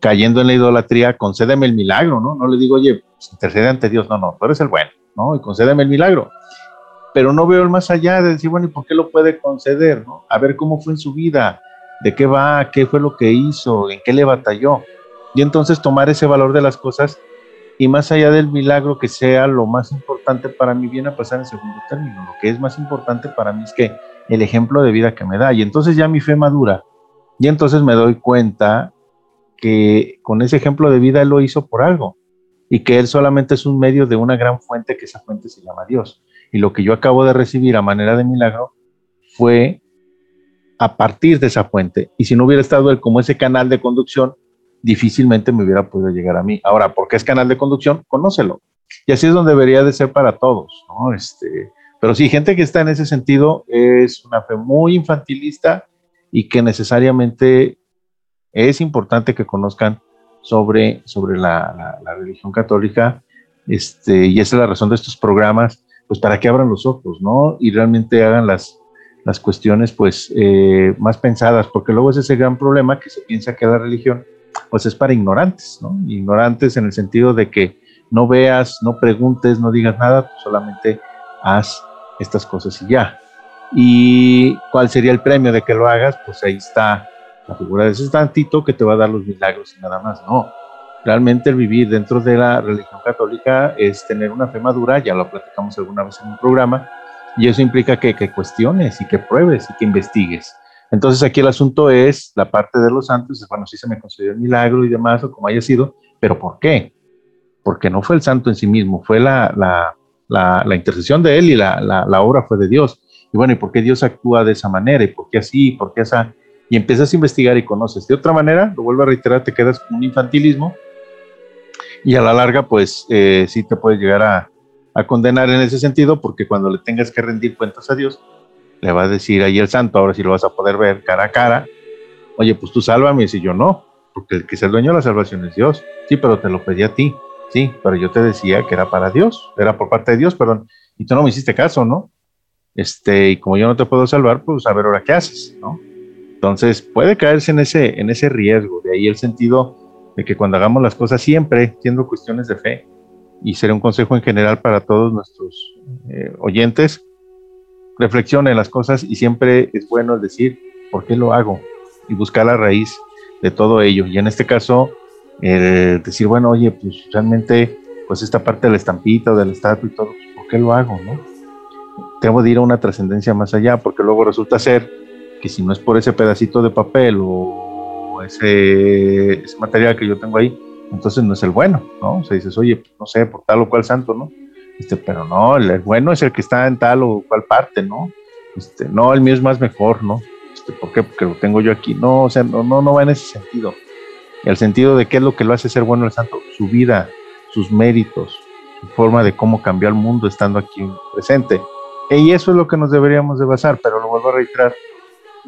[0.00, 2.34] cayendo en la idolatría, concédeme el milagro, ¿no?
[2.34, 5.36] No le digo, oye, pues, intercede ante Dios, no, no, tú eres el bueno, ¿no?
[5.36, 6.32] Y concédeme el milagro
[7.14, 10.04] pero no veo el más allá de decir, bueno, ¿y por qué lo puede conceder?
[10.04, 10.24] ¿no?
[10.28, 11.60] A ver cómo fue en su vida,
[12.02, 14.82] de qué va, qué fue lo que hizo, en qué le batalló.
[15.34, 17.18] Y entonces tomar ese valor de las cosas
[17.78, 21.38] y más allá del milagro que sea lo más importante para mí, viene a pasar
[21.38, 22.24] en segundo término.
[22.24, 23.92] Lo que es más importante para mí es que
[24.28, 25.52] el ejemplo de vida que me da.
[25.52, 26.84] Y entonces ya mi fe madura.
[27.38, 28.92] Y entonces me doy cuenta
[29.56, 32.16] que con ese ejemplo de vida él lo hizo por algo
[32.68, 35.60] y que él solamente es un medio de una gran fuente que esa fuente se
[35.62, 38.72] llama Dios y lo que yo acabo de recibir a manera de milagro
[39.36, 39.80] fue
[40.78, 42.10] a partir de esa fuente.
[42.16, 44.34] Y si no hubiera estado él como ese canal de conducción,
[44.82, 46.60] difícilmente me hubiera podido llegar a mí.
[46.64, 48.02] Ahora, ¿por qué es canal de conducción?
[48.08, 48.62] Conócelo.
[49.06, 51.14] Y así es donde debería de ser para todos, ¿no?
[51.14, 55.86] Este, pero sí, gente que está en ese sentido es una fe muy infantilista
[56.32, 57.78] y que necesariamente
[58.52, 60.00] es importante que conozcan
[60.42, 63.22] sobre, sobre la, religión católica.
[63.66, 67.20] Este, y esa es la razón de estos programas pues para que abran los ojos,
[67.20, 67.56] ¿no?
[67.60, 68.76] Y realmente hagan las,
[69.24, 73.54] las cuestiones, pues, eh, más pensadas, porque luego es ese gran problema que se piensa
[73.54, 74.24] que la religión,
[74.70, 75.96] pues, es para ignorantes, ¿no?
[76.08, 81.00] Ignorantes en el sentido de que no veas, no preguntes, no digas nada, solamente
[81.44, 81.80] haz
[82.20, 83.18] estas cosas y ya.
[83.72, 86.16] ¿Y cuál sería el premio de que lo hagas?
[86.24, 87.08] Pues ahí está
[87.46, 90.22] la figura de ese tantito que te va a dar los milagros y nada más.
[90.26, 90.52] No,
[91.04, 95.30] realmente el vivir dentro de la religión católica es tener una fe madura, ya lo
[95.30, 96.88] platicamos alguna vez en un programa,
[97.36, 100.54] y eso implica que, cuestiones y que pruebes y que investigues.
[100.90, 104.32] Entonces aquí el asunto es la parte de los santos, bueno, sí se me concedió
[104.32, 106.92] el milagro y demás, o como haya sido, pero ¿por qué?
[107.62, 109.94] Porque no fue el santo en sí mismo, fue la, la,
[110.30, 113.00] la, intercesión de él y la, la, obra fue de Dios.
[113.32, 115.04] Y bueno, ¿y por qué Dios actúa de esa manera?
[115.04, 115.68] ¿Y por qué así?
[115.68, 116.32] ¿Y por qué esa?
[116.68, 118.06] Y empiezas a investigar y conoces.
[118.06, 120.74] De otra manera, lo vuelvo a reiterar, te quedas con un infantilismo
[122.04, 124.50] y a la larga pues eh, sí te puede llegar a,
[124.94, 128.20] a condenar en ese sentido, porque cuando le tengas que rendir cuentas a Dios,
[128.80, 131.24] le va a decir ahí el santo, ahora sí lo vas a poder ver cara
[131.24, 131.66] a cara,
[132.38, 134.96] oye, pues tú sálvame, y si yo no, porque el que es el dueño de
[134.96, 137.14] la salvación es Dios, sí, pero te lo pedí a ti,
[137.50, 140.68] sí, pero yo te decía que era para Dios, era por parte de Dios, perdón,
[140.96, 142.10] y tú no me hiciste caso, ¿no?
[142.74, 145.78] Este, y como yo no te puedo salvar, pues a ver ahora qué haces, ¿no?
[146.34, 150.56] Entonces puede caerse en ese, en ese riesgo, de ahí el sentido de que cuando
[150.56, 152.86] hagamos las cosas siempre, siendo cuestiones de fe,
[153.42, 155.74] y será un consejo en general para todos nuestros
[156.08, 157.04] eh, oyentes,
[157.98, 160.58] reflexionen las cosas y siempre es bueno decir,
[160.90, 161.60] ¿por qué lo hago?
[162.08, 162.96] Y buscar la raíz
[163.42, 164.06] de todo ello.
[164.06, 164.90] Y en este caso,
[165.40, 170.06] decir, bueno, oye, pues realmente, pues esta parte de la estampita del estatua y todo,
[170.08, 170.98] pues, ¿por qué lo hago?
[171.04, 171.20] No?
[172.20, 174.90] Tengo de ir a una trascendencia más allá, porque luego resulta ser
[175.40, 180.18] que si no es por ese pedacito de papel o ese, ese material que yo
[180.18, 180.58] tengo ahí,
[180.92, 182.18] entonces no es el bueno, ¿no?
[182.18, 184.30] O sea, dices, oye, pues, no sé, por tal o cual santo, ¿no?
[184.78, 188.10] Este, pero no, el, bueno es el que está en tal o cual parte, ¿no?
[188.56, 190.20] Este, no, el mío es más mejor, ¿no?
[190.52, 191.02] Este, ¿Por qué?
[191.02, 191.94] Porque lo tengo yo aquí.
[191.94, 193.74] No, o sea, no, no, no va en ese sentido.
[194.44, 197.08] El sentido de qué es lo que lo hace ser bueno el santo, su vida,
[197.52, 198.38] sus méritos,
[198.80, 201.60] su forma de cómo cambió el mundo estando aquí presente.
[202.10, 204.74] Y eso es lo que nos deberíamos de basar, pero lo vuelvo a reiterar,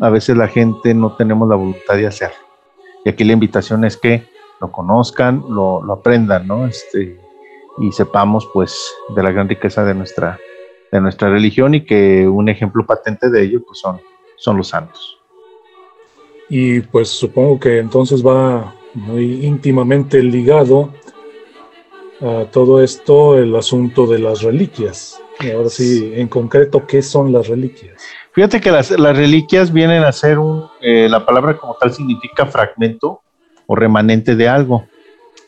[0.01, 2.37] a veces la gente no tenemos la voluntad de hacerlo.
[3.05, 4.25] Y aquí la invitación es que
[4.61, 6.67] lo conozcan, lo, lo aprendan, ¿no?
[6.67, 7.19] Este,
[7.79, 10.39] y sepamos pues de la gran riqueza de nuestra,
[10.91, 14.01] de nuestra religión y que un ejemplo patente de ello pues son,
[14.37, 15.19] son los santos.
[16.49, 20.93] Y pues supongo que entonces va muy íntimamente ligado
[22.21, 25.21] a todo esto el asunto de las reliquias.
[25.41, 28.03] Y ahora sí, en concreto, ¿qué son las reliquias?
[28.33, 32.47] Fíjate que las, las reliquias vienen a ser un, eh, la palabra como tal significa
[32.47, 33.21] fragmento
[33.67, 34.87] o remanente de algo.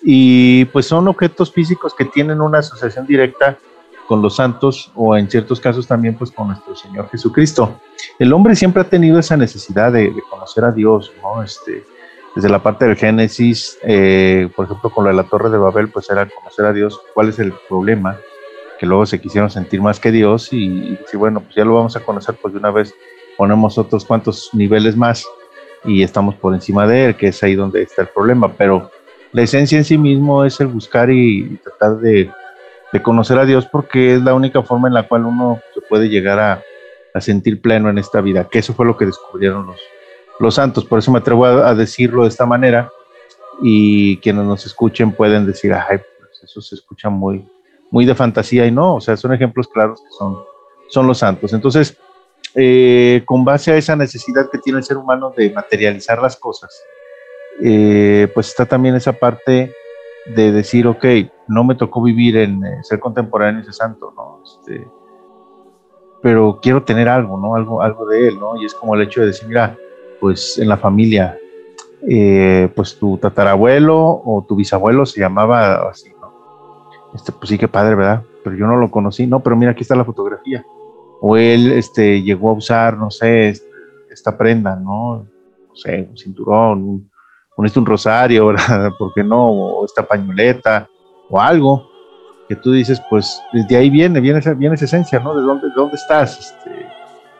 [0.02, 3.56] Y pues son objetos físicos que tienen una asociación directa
[4.06, 7.80] con los santos o en ciertos casos también pues con nuestro Señor Jesucristo.
[8.18, 11.42] El hombre siempre ha tenido esa necesidad de, conocer a Dios, ¿no?
[11.42, 11.84] Este,
[12.34, 15.88] desde la parte del Génesis, eh, por ejemplo, con lo de la Torre de Babel,
[15.88, 18.18] pues era conocer a Dios, cuál es el problema,
[18.78, 21.96] que luego se quisieron sentir más que Dios y, y bueno, pues ya lo vamos
[21.96, 22.94] a conocer, pues de una vez
[23.36, 25.24] ponemos otros cuantos niveles más
[25.84, 28.90] y estamos por encima de él, que es ahí donde está el problema, pero
[29.32, 32.30] la esencia en sí mismo es el buscar y, tratar de,
[33.02, 36.38] conocer a Dios porque es la única forma en la cual uno se puede llegar
[36.38, 36.62] a,
[37.20, 39.80] sentir pleno en esta vida, que eso fue lo que descubrieron los,
[40.38, 42.90] los santos, por eso me atrevo a, decirlo de esta manera
[43.62, 47.46] y quienes nos escuchen pueden decir, ay, pues eso se escucha muy,
[47.90, 50.36] muy de fantasía y no, o sea, son ejemplos claros que son,
[50.88, 51.52] son los santos.
[51.52, 51.96] Entonces,
[52.54, 56.70] eh, con base a esa necesidad que tiene el ser humano de materializar las cosas,
[57.62, 59.72] eh, pues está también esa parte
[60.26, 61.04] de decir, ok,
[61.48, 64.40] no me tocó vivir en eh, ser contemporáneo ese santo, ¿no?
[64.42, 64.88] Este,
[66.22, 67.54] pero quiero tener algo, ¿no?
[67.54, 68.60] Algo, algo de él, ¿no?
[68.60, 69.76] Y es como el hecho de decir, mira,
[70.24, 71.36] pues en la familia,
[72.74, 76.88] pues tu tatarabuelo o tu bisabuelo se llamaba así, ¿no?
[77.14, 78.22] Este, pues sí, qué padre, ¿verdad?
[78.42, 80.64] Pero yo no lo conocí, no, pero mira, aquí está la fotografía
[81.20, 83.54] o él este, llegó a usar, no sé,
[84.10, 85.26] esta prenda, ¿no?
[85.68, 87.10] No sé, un cinturón, un,
[87.56, 88.92] un rosario, ¿verdad?
[88.98, 89.46] ¿Por qué no?
[89.46, 90.88] O esta pañoleta,
[91.28, 91.86] o algo
[92.48, 95.34] que tú dices, pues de ahí viene, viene esa, viene esa esencia, ¿no?
[95.34, 96.38] ¿De dónde, dónde estás?
[96.38, 96.93] Este,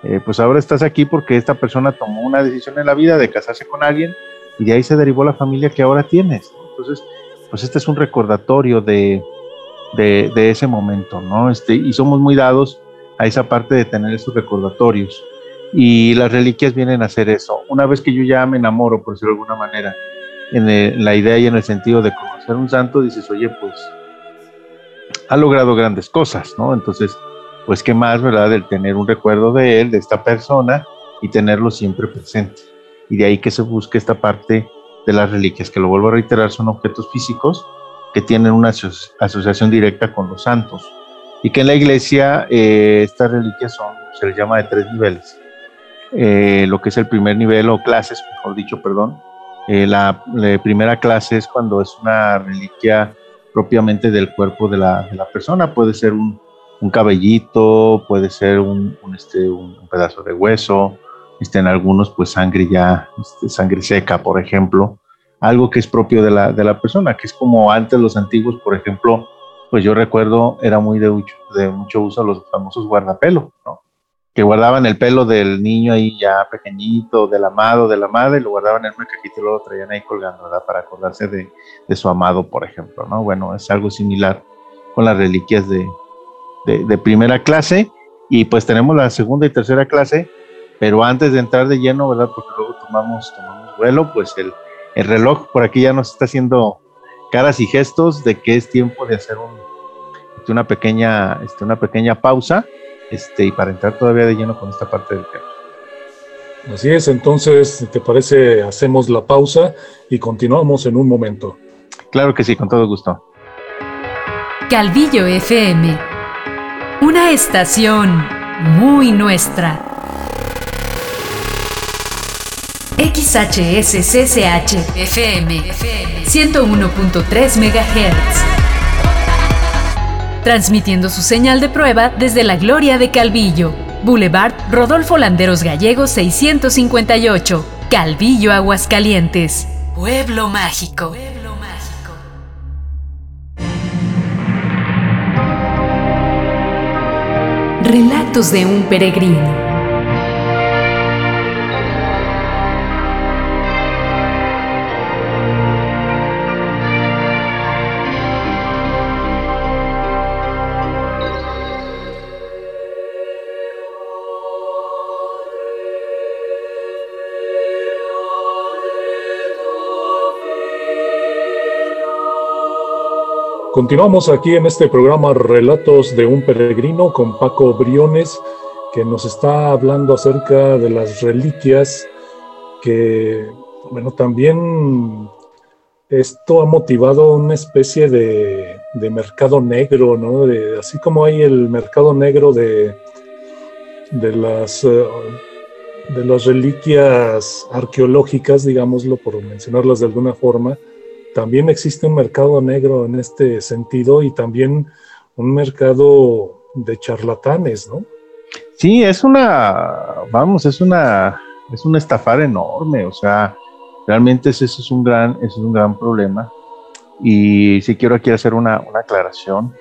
[0.05, 3.31] eh, pues ahora estás aquí porque esta persona tomó una decisión en la vida de
[3.31, 4.15] casarse con alguien
[4.59, 6.53] y de ahí se derivó la familia que ahora tienes.
[6.71, 7.03] Entonces,
[7.51, 9.23] pues este es un recordatorio de,
[9.97, 11.51] de, ese momento, ¿no?
[11.51, 12.81] Este, y somos muy dados
[13.19, 15.23] a esa parte de tener esos recordatorios.
[15.73, 17.61] Y las reliquias vienen a hacer eso.
[17.69, 19.95] Una vez que yo ya me enamoro, por decirlo de alguna manera,
[20.53, 23.75] en, la idea y en el sentido de conocer un santo, dices, oye, pues
[25.29, 26.75] ha logrado grandes cosas, ¿no?
[26.75, 27.17] Entonces,
[27.67, 28.53] pues qué más, ¿verdad?
[28.53, 30.85] El tener un recuerdo de él, de esta persona,
[31.23, 32.63] y tenerlo siempre presente.
[33.09, 34.69] Y de ahí que se busque esta parte
[35.07, 37.65] de las reliquias, que lo vuelvo a reiterar, son objetos físicos
[38.13, 38.71] que tienen una
[39.21, 40.89] asociación directa con los santos
[41.43, 45.39] y que en la iglesia eh, estas reliquias son, se les llama de tres niveles.
[46.13, 49.21] Eh, lo que es el primer nivel o clases, mejor dicho, perdón.
[49.67, 50.23] Eh, la,
[50.63, 53.13] primera clase es cuando es una reliquia
[53.53, 56.41] propiamente del cuerpo de la, de la persona, puede ser un,
[56.85, 60.99] un, cabellito, puede ser un, este, un pedazo de hueso,
[61.41, 64.99] este, en algunos pues sangre ya, este, sangre seca, por ejemplo,
[65.41, 68.61] algo que es propio de la, de la persona, que es como antes los antiguos,
[68.63, 69.29] por ejemplo,
[69.71, 73.81] pues yo recuerdo era muy de mucho, uso los famosos guardapelo, ¿no?
[74.33, 78.51] Que guardaban el pelo del niño ahí ya pequeñito, del amado, de la madre, lo
[78.51, 80.65] guardaban en una cajita y lo traían ahí colgando, ¿verdad?
[80.67, 81.51] Para acordarse de,
[81.87, 83.23] de, su amado, por ejemplo, ¿no?
[83.23, 84.43] Bueno, es algo similar
[84.95, 85.87] con las reliquias de,
[86.67, 87.91] de, primera clase
[88.31, 90.29] y pues tenemos la segunda y tercera clase,
[90.79, 92.31] pero antes de entrar de lleno, ¿verdad?
[92.35, 94.53] Porque luego tomamos, tomamos vuelo, pues el,
[94.95, 96.79] el reloj por aquí ya nos está haciendo
[97.31, 99.51] caras y gestos de que es tiempo de hacer un,
[100.45, 102.67] este, una, pequeña, este, una pequeña pausa
[103.11, 106.75] este, y para entrar todavía de lleno con esta parte del tema.
[106.75, 109.75] Así es, entonces, si te parece, hacemos la pausa
[110.09, 111.57] y continuamos en un momento.
[112.11, 113.25] Claro que sí, con todo gusto.
[114.71, 115.99] Calvillo FM,
[117.05, 118.27] una estación
[118.79, 119.79] muy nuestra.
[122.97, 125.63] XHSCCH FM
[126.25, 128.45] 101.3 MHz.
[130.45, 137.67] Transmitiendo su señal de prueba desde la gloria de Calvillo Boulevard Rodolfo Landeros Gallegos 658,
[137.91, 139.69] Calvillo, Aguascalientes.
[139.95, 141.11] Pueblo mágico.
[141.11, 141.34] Pueblo mágico.
[147.85, 149.64] Relatos de un peregrino.
[173.75, 178.39] Continuamos aquí en este programa Relatos de un Peregrino con Paco Briones,
[178.93, 182.07] que nos está hablando acerca de las reliquias
[182.83, 183.45] que,
[183.91, 185.29] bueno, también
[186.09, 188.77] esto ha motivado una especie de,
[189.11, 190.45] mercado negro, ¿no?
[190.79, 192.95] así como hay el mercado negro de,
[194.13, 194.85] de las...
[194.85, 195.05] Eh,
[196.15, 200.77] de las reliquias arqueológicas, digámoslo por mencionarlas de alguna forma,
[201.35, 204.87] también existe un mercado negro en este sentido y también
[205.37, 208.05] un mercado de charlatanes, ¿no?
[208.77, 211.41] Sí, es una, vamos, es una,
[211.73, 213.57] es un estafar enorme, o sea,
[214.07, 216.51] realmente ese, es un gran, ese es un gran problema.
[217.21, 219.75] Y sí quiero aquí hacer una, aclaración.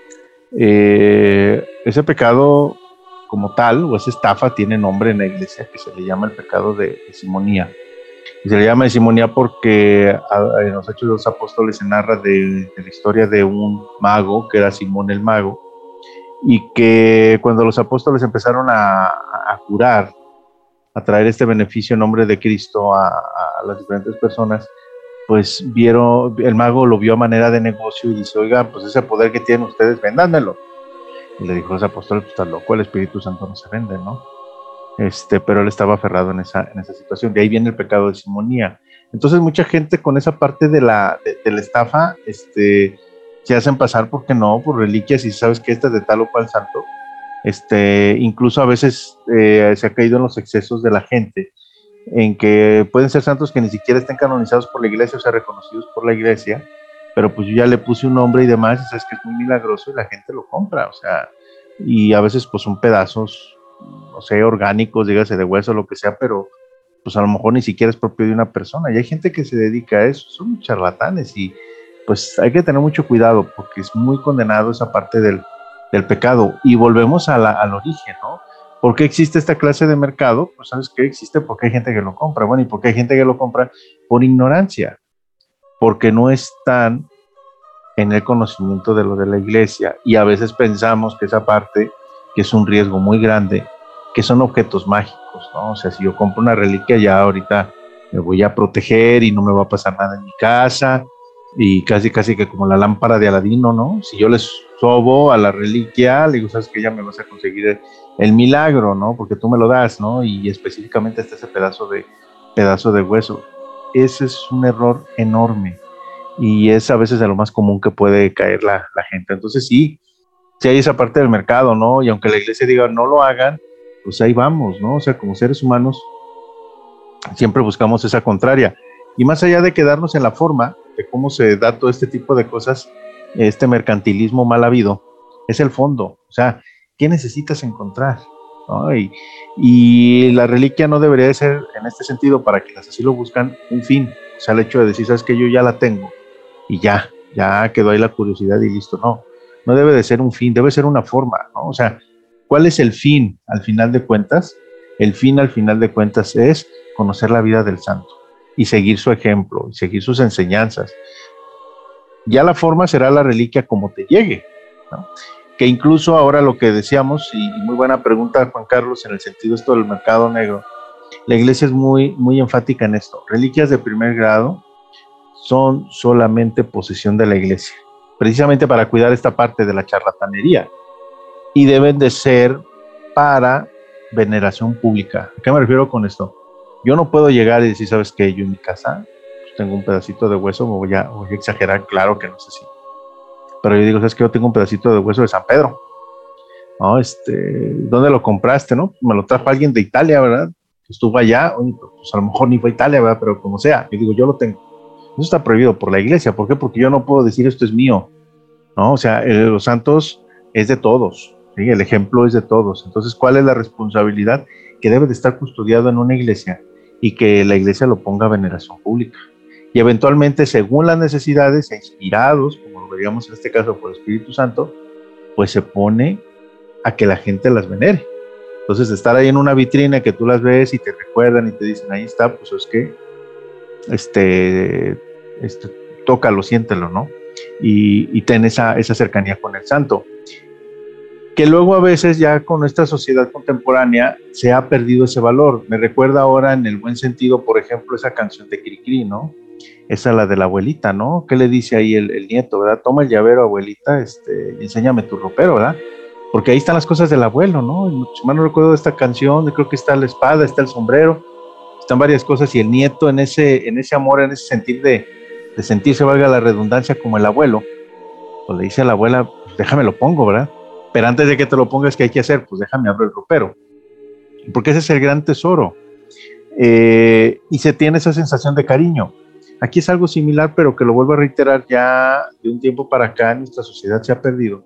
[0.57, 2.77] Eh, ese pecado
[3.27, 6.33] como tal, o esa estafa, tiene nombre en la iglesia que se le llama el
[6.33, 7.71] pecado de simonía
[8.45, 12.87] se le llama simonía porque en los Hechos de los Apóstoles se narra de, la
[12.87, 15.59] historia de un mago, que era Simón el mago,
[16.45, 19.13] y que cuando los apóstoles empezaron a,
[19.65, 20.13] curar,
[20.93, 23.11] a traer este beneficio en nombre de Cristo a,
[23.65, 24.67] las diferentes personas,
[25.25, 29.01] pues vieron, el mago lo vio a manera de negocio y dice, oiga, pues ese
[29.01, 30.57] poder que tienen ustedes, véndanmelo.
[31.39, 34.32] Y le dijo los apóstoles, pues está loco, el Espíritu Santo no se vende, ¿no?
[34.97, 37.33] Este, pero él estaba aferrado en esa, en esa situación.
[37.33, 38.79] De ahí viene el pecado de simonía.
[39.11, 42.99] Entonces mucha gente con esa parte de la, de, la estafa este,
[43.43, 44.61] se hacen pasar, porque no?
[44.63, 46.83] Por reliquias y sabes que esta es de tal o cual santo.
[47.43, 51.51] Este, incluso a veces eh, se ha caído en los excesos de la gente,
[52.07, 55.31] en que pueden ser santos que ni siquiera estén canonizados por la iglesia o sea
[55.31, 56.63] reconocidos por la iglesia,
[57.15, 59.43] pero pues yo ya le puse un nombre y demás, y sabes que es muy
[59.43, 61.29] milagroso y la gente lo compra, o sea,
[61.79, 63.52] y a veces pues son pedazos
[64.11, 66.47] no sé, orgánicos, dígase de hueso, lo que sea, pero
[67.03, 68.91] pues a lo mejor ni siquiera es propio de una persona.
[68.91, 71.53] Y hay gente que se dedica a eso, son charlatanes y
[72.05, 75.43] pues hay que tener mucho cuidado porque es muy condenado esa parte del,
[76.07, 76.55] pecado.
[76.63, 78.39] Y volvemos al origen, ¿no?
[78.83, 80.51] ¿Por qué existe esta clase de mercado?
[80.57, 82.43] Pues sabes que existe porque hay gente que lo compra.
[82.43, 83.71] Bueno, ¿y por qué hay gente que lo compra?
[84.09, 84.99] Por ignorancia,
[85.79, 87.07] porque no están
[87.95, 91.91] en el conocimiento de lo de la iglesia y a veces pensamos que esa parte
[92.35, 93.65] que es un riesgo muy grande,
[94.13, 95.71] que son objetos mágicos, ¿no?
[95.71, 97.71] O sea, si yo compro una reliquia, ya ahorita
[98.11, 101.03] me voy a proteger y no me va a pasar nada en mi casa,
[101.55, 103.99] y casi, casi que como la lámpara de Aladino, ¿no?
[104.03, 104.49] Si yo les
[104.79, 107.79] sobo a la reliquia, le digo, sabes que ya me vas a conseguir
[108.17, 109.15] el, milagro, ¿no?
[109.15, 110.23] Porque tú me lo das, ¿no?
[110.23, 112.05] Y específicamente este ese pedazo de,
[112.55, 113.43] pedazo de hueso.
[113.93, 115.77] Ese es un error enorme
[116.39, 119.33] y es a veces de lo más común que puede caer la, la gente.
[119.33, 119.99] Entonces sí,
[120.59, 122.01] si hay esa parte del mercado, ¿no?
[122.01, 123.59] Y aunque la iglesia diga no lo hagan,
[124.03, 124.95] pues ahí vamos, ¿no?
[124.95, 126.01] O sea, como seres humanos
[127.35, 128.75] siempre buscamos esa contraria.
[129.17, 132.35] Y más allá de quedarnos en la forma de cómo se da todo este tipo
[132.35, 132.89] de cosas,
[133.35, 135.03] este mercantilismo mal habido,
[135.47, 136.03] es el fondo.
[136.27, 136.61] O sea,
[136.97, 138.19] ¿qué necesitas encontrar?
[139.57, 143.55] Y, la reliquia no debería de ser, en este sentido, para quienes así lo buscan,
[143.69, 144.09] un fin.
[144.37, 146.11] O sea, el hecho de decir, sabes que yo ya la tengo
[146.69, 148.97] y ya, ya quedó ahí la curiosidad y listo.
[148.97, 149.23] No,
[149.65, 151.67] no debe de ser un fin, debe ser una forma, ¿no?
[151.67, 151.99] O sea,
[152.47, 154.55] ¿cuál es el fin al final de cuentas?
[154.99, 158.07] El fin al final de cuentas es conocer la vida del santo
[158.55, 160.93] y seguir su ejemplo, y seguir sus enseñanzas.
[162.25, 164.45] Ya la forma será la reliquia como te llegue,
[165.57, 169.55] que incluso ahora lo que decíamos, y, muy buena pregunta Juan Carlos, en el sentido
[169.55, 170.63] esto del mercado negro,
[171.27, 173.23] la iglesia es muy, muy enfática en esto.
[173.27, 174.63] Reliquias de primer grado
[175.43, 177.75] son solamente posesión de la iglesia,
[178.17, 180.69] precisamente para cuidar esta parte de la charlatanería,
[181.53, 182.59] y deben de ser
[183.13, 183.67] para
[184.11, 185.31] veneración pública.
[185.37, 186.35] ¿A qué me refiero con esto?
[186.85, 188.33] Yo no puedo llegar y decir, ¿sabes qué?
[188.33, 189.05] Yo en mi casa
[189.41, 192.39] pues, tengo un pedacito de hueso, me voy a, voy a exagerar, claro que no
[192.39, 192.65] sé si
[193.63, 195.79] pero yo digo, ¿sabes que Yo tengo un pedacito de hueso de San Pedro.
[196.81, 196.99] ¿No?
[196.99, 198.75] Este, ¿Dónde lo compraste?
[198.75, 198.93] ¿No?
[199.01, 200.49] Me lo trajo alguien de Italia, ¿verdad?
[200.89, 203.17] Estuvo allá, pues a lo mejor ni fue Italia, ¿verdad?
[203.21, 204.61] Pero como sea, yo digo, yo lo tengo.
[205.13, 206.35] Eso está prohibido por la iglesia.
[206.35, 206.57] ¿Por qué?
[206.57, 208.09] Porque yo no puedo decir esto es mío.
[208.75, 208.93] ¿No?
[208.93, 210.21] O sea, los santos
[210.53, 211.33] es de todos.
[211.55, 211.69] ¿Sí?
[211.69, 212.83] El ejemplo es de todos.
[212.85, 214.45] Entonces, ¿cuál es la responsabilidad?
[214.81, 216.61] Que debe de estar custodiado en una iglesia
[217.01, 219.17] y que la iglesia lo ponga a veneración pública.
[219.73, 222.59] Y eventualmente, según las necesidades, inspirados,
[222.97, 224.73] digamos en este caso por el Espíritu Santo,
[225.35, 226.19] pues se pone
[226.83, 228.05] a que la gente las venere.
[228.61, 231.65] Entonces, estar ahí en una vitrina que tú las ves y te recuerdan y te
[231.65, 232.93] dicen, ahí está, pues es que,
[233.89, 234.97] este,
[235.41, 235.69] este
[236.05, 237.09] tócalo, siéntelo, ¿no?
[237.61, 240.05] Y, y ten esa cercanía con el santo.
[241.35, 245.63] Que luego a veces ya con esta sociedad contemporánea se ha perdido ese valor.
[245.67, 249.33] Me recuerda ahora en el buen sentido, por ejemplo, esa canción de Cricri, ¿no?
[249.89, 251.25] esa es la de la abuelita, ¿no?
[251.27, 252.81] ¿Qué le dice ahí el, nieto, verdad?
[252.83, 255.75] Toma el llavero, abuelita, este, y enséñame tu ropero, ¿verdad?
[256.31, 258.07] Porque ahí están las cosas del abuelo, ¿no?
[258.15, 261.23] Si mal no recuerdo esta canción, creo que está la espada, está el sombrero,
[261.79, 265.05] están varias cosas, y el nieto en ese, en ese amor, en ese sentir de,
[265.55, 267.61] de sentirse, valga la redundancia, como el abuelo,
[268.47, 270.49] pues le dice a la abuela, déjame lo pongo, ¿verdad?
[270.93, 272.45] Pero antes de que te lo pongas, ¿qué hay que hacer?
[272.45, 273.55] Pues déjame abrir el ropero.
[274.53, 275.75] Porque ese es el gran tesoro.
[276.57, 279.13] Eh, y se tiene esa sensación de cariño.
[279.59, 283.05] Aquí es algo similar, pero que lo vuelvo a reiterar, ya de un tiempo para
[283.05, 284.63] acá nuestra sociedad se ha perdido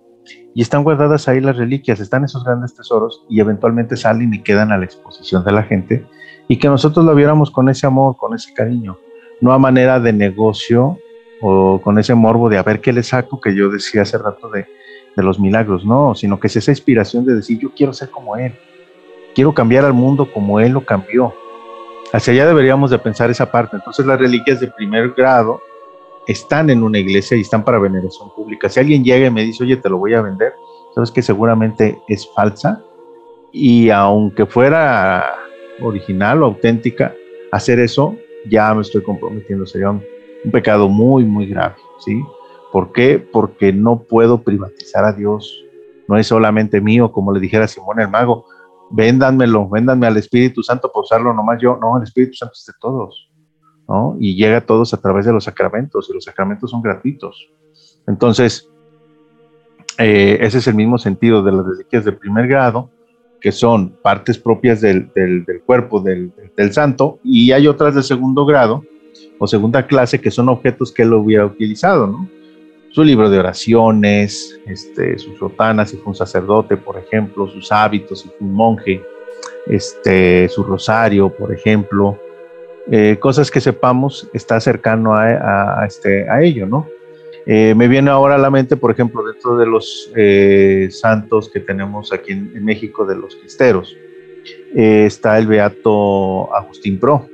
[0.54, 4.72] y están guardadas ahí las reliquias, están esos grandes tesoros y eventualmente salen y quedan
[4.72, 6.06] a la exposición de la gente
[6.48, 8.98] y que nosotros lo viéramos con ese amor, con ese cariño,
[9.40, 10.98] no a manera de negocio
[11.42, 14.50] o con ese morbo de a ver qué le saco que yo decía hace rato
[14.50, 14.66] de,
[15.18, 18.38] de los milagros, no, sino que es esa inspiración de decir yo quiero ser como
[18.38, 18.54] Él,
[19.36, 21.34] quiero cambiar al mundo como Él lo cambió,
[22.14, 23.76] Hacia allá deberíamos de pensar esa parte.
[23.76, 25.62] Entonces las reliquias de primer grado
[26.28, 28.70] están en una iglesia y están para veneración pública.
[28.70, 30.54] Si alguien llega y me dice, oye, te lo voy a vender,
[30.96, 32.82] sabes que seguramente es falsa
[33.52, 35.36] y aunque fuera
[35.82, 37.14] original o auténtica,
[37.52, 38.16] hacer eso
[38.50, 40.04] ya me estoy comprometiendo, sería un,
[40.46, 42.22] un pecado muy, muy grave, ¿sí?
[42.78, 43.18] ¿Por qué?
[43.18, 45.66] Porque no puedo privatizar a Dios.
[46.08, 48.46] No es solamente mío, como le dijera Simón el mago,
[48.92, 51.76] véndanmelo, véndanme al Espíritu Santo por usarlo nomás yo.
[51.82, 53.32] No, el Espíritu Santo es de todos,
[53.90, 54.16] ¿no?
[54.20, 57.50] Y llega a todos a través de los sacramentos, y los sacramentos son gratuitos.
[58.06, 58.70] Entonces,
[59.98, 62.92] eh, ese es el mismo sentido de las reliquias de primer grado,
[63.42, 65.12] que son partes propias del,
[65.66, 68.84] cuerpo del, del, santo, y hay otras de segundo grado
[69.40, 72.38] o segunda clase que son objetos que él hubiera utilizado, ¿no?
[72.90, 78.22] Su libro de oraciones, este, sus sotanas si fue un sacerdote, por ejemplo, sus hábitos
[78.22, 79.02] si fue un monje,
[79.68, 82.20] este, su rosario, por ejemplo,
[82.90, 86.88] eh, cosas que sepamos está cercano a, este, a ello, ¿no?
[87.46, 91.60] Eh, me viene ahora a la mente, por ejemplo, dentro de los eh, santos que
[91.60, 93.96] tenemos aquí en, México, de los cristeros,
[94.74, 97.28] está el beato Agustín Pro.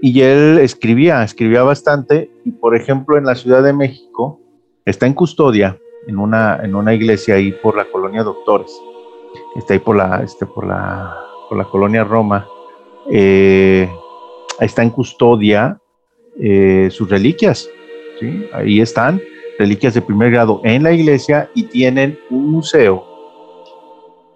[0.00, 4.41] Y él escribía, escribía bastante, y por ejemplo en la Ciudad de México,
[4.84, 8.72] está en custodia en una, en una iglesia ahí por la colonia Doctores,
[9.56, 11.16] está ahí por la, este, por la,
[11.48, 12.46] por la colonia Roma,
[13.10, 13.88] eh,
[14.60, 15.78] está en custodia
[16.40, 17.68] eh, sus reliquias,
[18.18, 18.46] ¿sí?
[18.52, 19.20] ahí están,
[19.58, 23.06] reliquias de primer grado en la iglesia y tienen un museo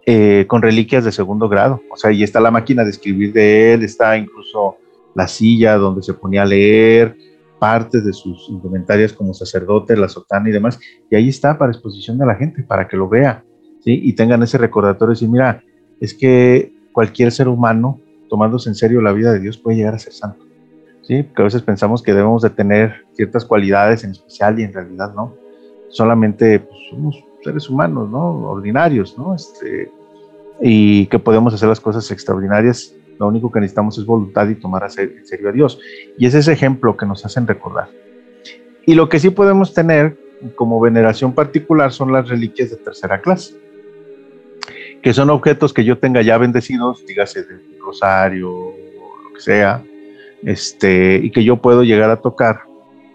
[0.05, 3.75] eh, con reliquias de segundo grado, o sea, ahí está la máquina de escribir de
[3.75, 4.77] él, está incluso
[5.17, 7.17] la silla donde se ponía a leer,
[7.59, 10.79] partes de sus indumentarias como sacerdote, la sotana y demás,
[11.11, 13.45] y ahí está para exposición de la gente, para que lo vea,
[13.85, 14.01] ¿sí?
[14.03, 15.63] Y tengan ese recordatorio y decir, mira,
[16.01, 19.99] es que cualquier ser humano, tomándose en serio la vida de Dios, puede llegar a
[19.99, 20.45] ser santo,
[21.03, 21.23] ¿sí?
[21.23, 25.15] Porque a veces pensamos que debemos de tener ciertas cualidades en especial y en realidad
[25.15, 25.35] no.
[25.89, 28.49] Solamente pues, somos seres humanos, ¿no?
[28.49, 29.35] Ordinarios, ¿no?
[29.35, 29.91] Este,
[30.61, 34.87] y que podemos hacer las cosas extraordinarias lo único que necesitamos es voluntad y tomar
[34.99, 35.79] en serio a Dios.
[36.19, 37.89] Y es ese ejemplo que nos hacen recordar.
[38.85, 40.17] Y lo que sí podemos tener
[40.55, 43.55] como veneración particular son las reliquias de tercera clase,
[45.03, 49.83] que son objetos que yo tenga ya bendecidos, dígase del rosario lo que sea,
[50.43, 52.61] este, y que yo puedo llegar a tocar,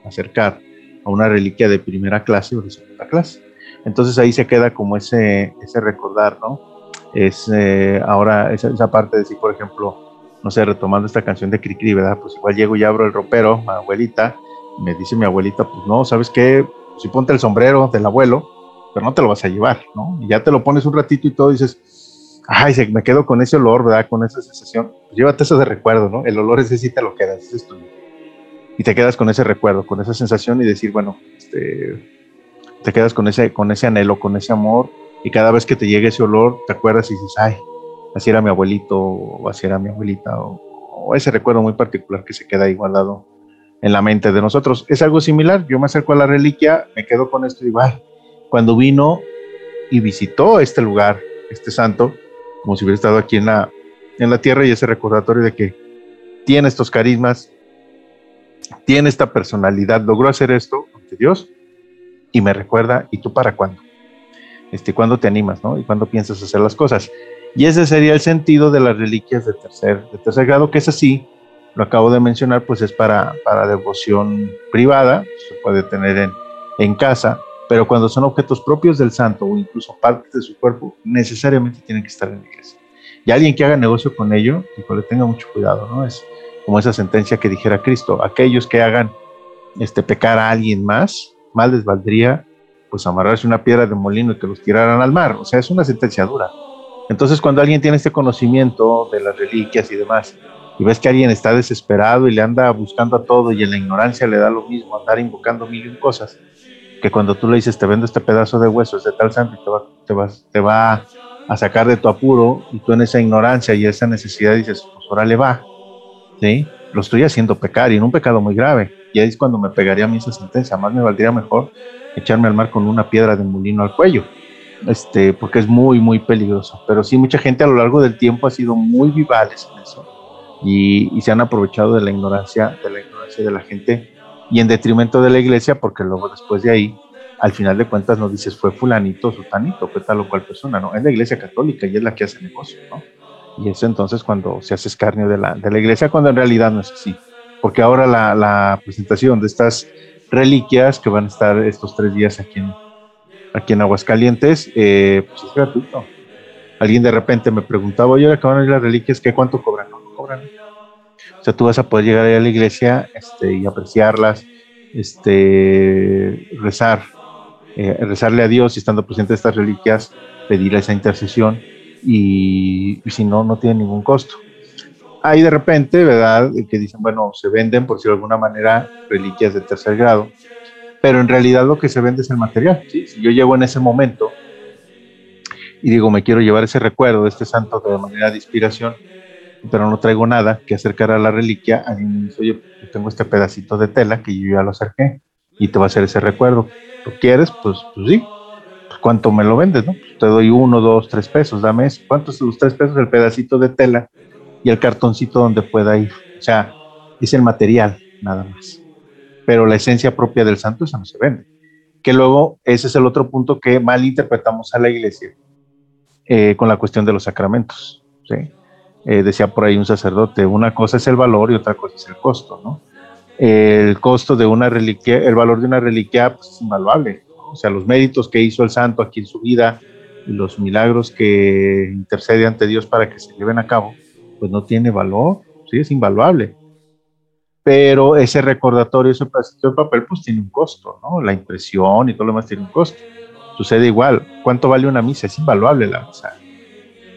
[0.03, 0.59] acercar
[1.05, 3.41] a una reliquia de primera clase o de segunda clase.
[3.85, 6.70] Entonces ahí se queda como ese, ese recordar, ¿no?
[7.13, 9.97] Es eh, ahora esa, parte de decir, por ejemplo,
[10.43, 12.17] no sé, retomando esta canción de Cricri, ¿verdad?
[12.21, 14.35] Pues igual llego y abro el ropero, mi abuelita,
[14.83, 16.65] me dice mi abuelita, pues no, ¿sabes qué?
[16.97, 18.47] Si ponte el sombrero del abuelo,
[18.93, 20.17] pero no te lo vas a llevar, ¿no?
[20.21, 23.57] Y ya te lo pones un ratito y todo, dices, ay, me quedo con ese
[23.57, 24.07] olor, ¿verdad?
[24.09, 24.91] Con esa sensación.
[25.07, 26.25] Pues llévate eso de recuerdo, ¿no?
[26.25, 27.85] El olor ese sí te lo quedas, ese es tuyo.
[28.77, 32.11] Y te quedas con ese recuerdo, con esa sensación y decir, bueno, este,
[32.83, 34.89] te quedas con ese, con ese anhelo, con ese amor,
[35.23, 37.55] y cada vez que te llegue ese olor, te acuerdas y dices, ay,
[38.15, 42.31] así era mi abuelito, o así era mi abuelita, o, ese recuerdo muy particular que
[42.31, 43.25] se queda ahí guardado
[43.81, 44.85] en la mente de nosotros.
[44.87, 47.81] Es algo similar, yo me acerco a la reliquia, me quedo con esto y digo,
[48.49, 49.19] cuando vino
[49.89, 51.19] y visitó este lugar,
[51.49, 52.13] este santo,
[52.63, 53.69] como si hubiera estado aquí en la,
[54.19, 55.75] en la tierra y ese recordatorio de que
[56.45, 57.51] tiene estos carismas,
[58.85, 61.49] tiene esta personalidad, logró hacer esto ante Dios
[62.31, 63.81] y me recuerda, ¿y tú para cuándo?
[64.71, 65.77] Este, ¿Cuándo te animas, no?
[65.77, 67.11] ¿Y cuándo piensas hacer las cosas?
[67.55, 71.27] Y ese sería el sentido de las reliquias de tercer, de grado, que es así,
[71.75, 76.31] lo acabo de mencionar, pues es para, para devoción privada, se puede tener en,
[76.79, 80.95] en casa, pero cuando son objetos propios del santo o incluso partes de su cuerpo,
[81.03, 82.79] necesariamente tienen que estar en la iglesia.
[83.25, 86.05] Y alguien que haga negocio con ello, le tenga mucho cuidado, ¿no?
[86.05, 86.23] Es
[86.65, 89.11] como esa sentencia que dijera Cristo, aquellos que hagan
[89.79, 92.45] este, pecar a alguien más, mal les valdría
[92.91, 95.37] pues amarrarse una piedra de molino y que los tiraran al mar.
[95.39, 96.51] O sea, es una sentencia dura.
[97.09, 100.39] Entonces, cuando alguien tiene este conocimiento de las reliquias y demás,
[100.77, 103.77] y ves que alguien está desesperado y le anda buscando a todo y en la
[103.77, 106.41] ignorancia le da lo mismo, andar invocando mil y cosas,
[107.01, 109.63] que cuando tú le dices, te vendo este pedazo de huesos de tal santo y
[109.63, 111.05] te va, te, va, te va
[111.47, 115.05] a sacar de tu apuro, y tú en esa ignorancia y esa necesidad dices, pues
[115.09, 115.63] ahora le va,
[116.39, 116.73] ¿sí?
[116.91, 118.95] Lo estoy haciendo pecar y en un pecado muy grave.
[119.13, 120.77] Y ahí es cuando me pegaría a mí esa sentencia.
[120.77, 121.73] Más me valdría mejor
[122.15, 124.23] echarme al mar con una piedra de molino al cuello,
[124.87, 126.81] este, porque es muy, muy peligroso.
[126.87, 130.05] Pero sí, mucha gente a lo largo del tiempo ha sido muy vivales en eso
[130.63, 134.13] y, y se han aprovechado de la ignorancia, de la ignorancia de la gente
[134.49, 136.99] y en detrimento de la iglesia, porque luego después de ahí,
[137.39, 140.93] al final de cuentas nos dices fue fulanito, sutanito, fue tal o cual persona, ¿no?
[140.93, 143.01] Es la iglesia católica y es la que hace negocio, ¿no?
[143.57, 146.71] Y eso entonces cuando se hace escarnio de la, de la iglesia, cuando en realidad
[146.71, 147.15] no es así
[147.61, 149.87] porque ahora la, presentación de estas
[150.31, 152.77] reliquias que van a estar estos tres días aquí en,
[153.53, 156.11] aquí en Aguascalientes, eh, pues es gratuito.
[156.79, 159.61] Alguien de repente me preguntaba, oye, ahora que van a ir las reliquias, ¿qué cuánto
[159.61, 159.89] cobran?
[159.91, 160.45] No, no cobran.
[160.45, 164.49] O sea, tú vas a poder llegar a la iglesia este, y apreciarlas,
[164.93, 167.03] este, rezar,
[167.75, 170.17] eh, rezarle a Dios y estando presente estas reliquias,
[170.47, 171.65] pedirle esa intercesión
[172.01, 174.35] y, y si no, no tiene ningún costo
[175.21, 179.53] hay de repente, ¿verdad?, que dicen, bueno, se venden, por si de alguna manera, reliquias
[179.53, 180.35] de tercer grado,
[181.01, 182.83] pero en realidad lo que se vende es el material.
[182.87, 184.39] Si yo llego en ese momento
[185.81, 188.95] y digo, me quiero llevar ese recuerdo de este santo de manera de inspiración,
[189.71, 193.09] pero no traigo nada que acercar a la reliquia, alguien me dice, oye, yo tengo
[193.09, 195.21] este pedacito de tela que yo ya lo acerqué
[195.57, 196.75] y te va a hacer ese recuerdo.
[197.05, 197.51] ¿Lo quieres?
[197.61, 198.33] Pues, pues sí.
[198.87, 199.85] Pues, ¿Cuánto me lo vendes?
[199.85, 199.99] No?
[199.99, 202.03] Pues te doy uno, dos, tres pesos, dame eso.
[202.07, 204.09] ¿Cuántos son los tres pesos el pedacito de tela
[204.63, 206.11] y el cartoncito donde pueda ir.
[206.37, 206.73] O sea,
[207.19, 208.81] es el material, nada más.
[209.45, 211.45] Pero la esencia propia del santo, esa no se vende.
[212.01, 215.35] Que luego, ese es el otro punto que mal interpretamos a la iglesia
[216.25, 218.03] eh, con la cuestión de los sacramentos.
[218.23, 218.35] ¿sí?
[219.05, 222.07] Eh, decía por ahí un sacerdote, una cosa es el valor y otra cosa es
[222.07, 222.81] el costo, ¿no?
[223.37, 227.23] El costo de una reliquia, el valor de una reliquia pues, es invaluable.
[227.51, 229.79] O sea, los méritos que hizo el santo aquí en su vida
[230.25, 233.95] los milagros que intercede ante Dios para que se lleven a cabo,
[234.41, 236.55] pues no tiene valor, sí, es invaluable.
[237.61, 241.21] Pero ese recordatorio, ese pedacito de papel, pues tiene un costo, ¿no?
[241.21, 242.99] La impresión y todo lo demás tiene un costo.
[243.55, 245.27] Sucede igual, ¿cuánto vale una misa?
[245.27, 246.33] Es invaluable la misa.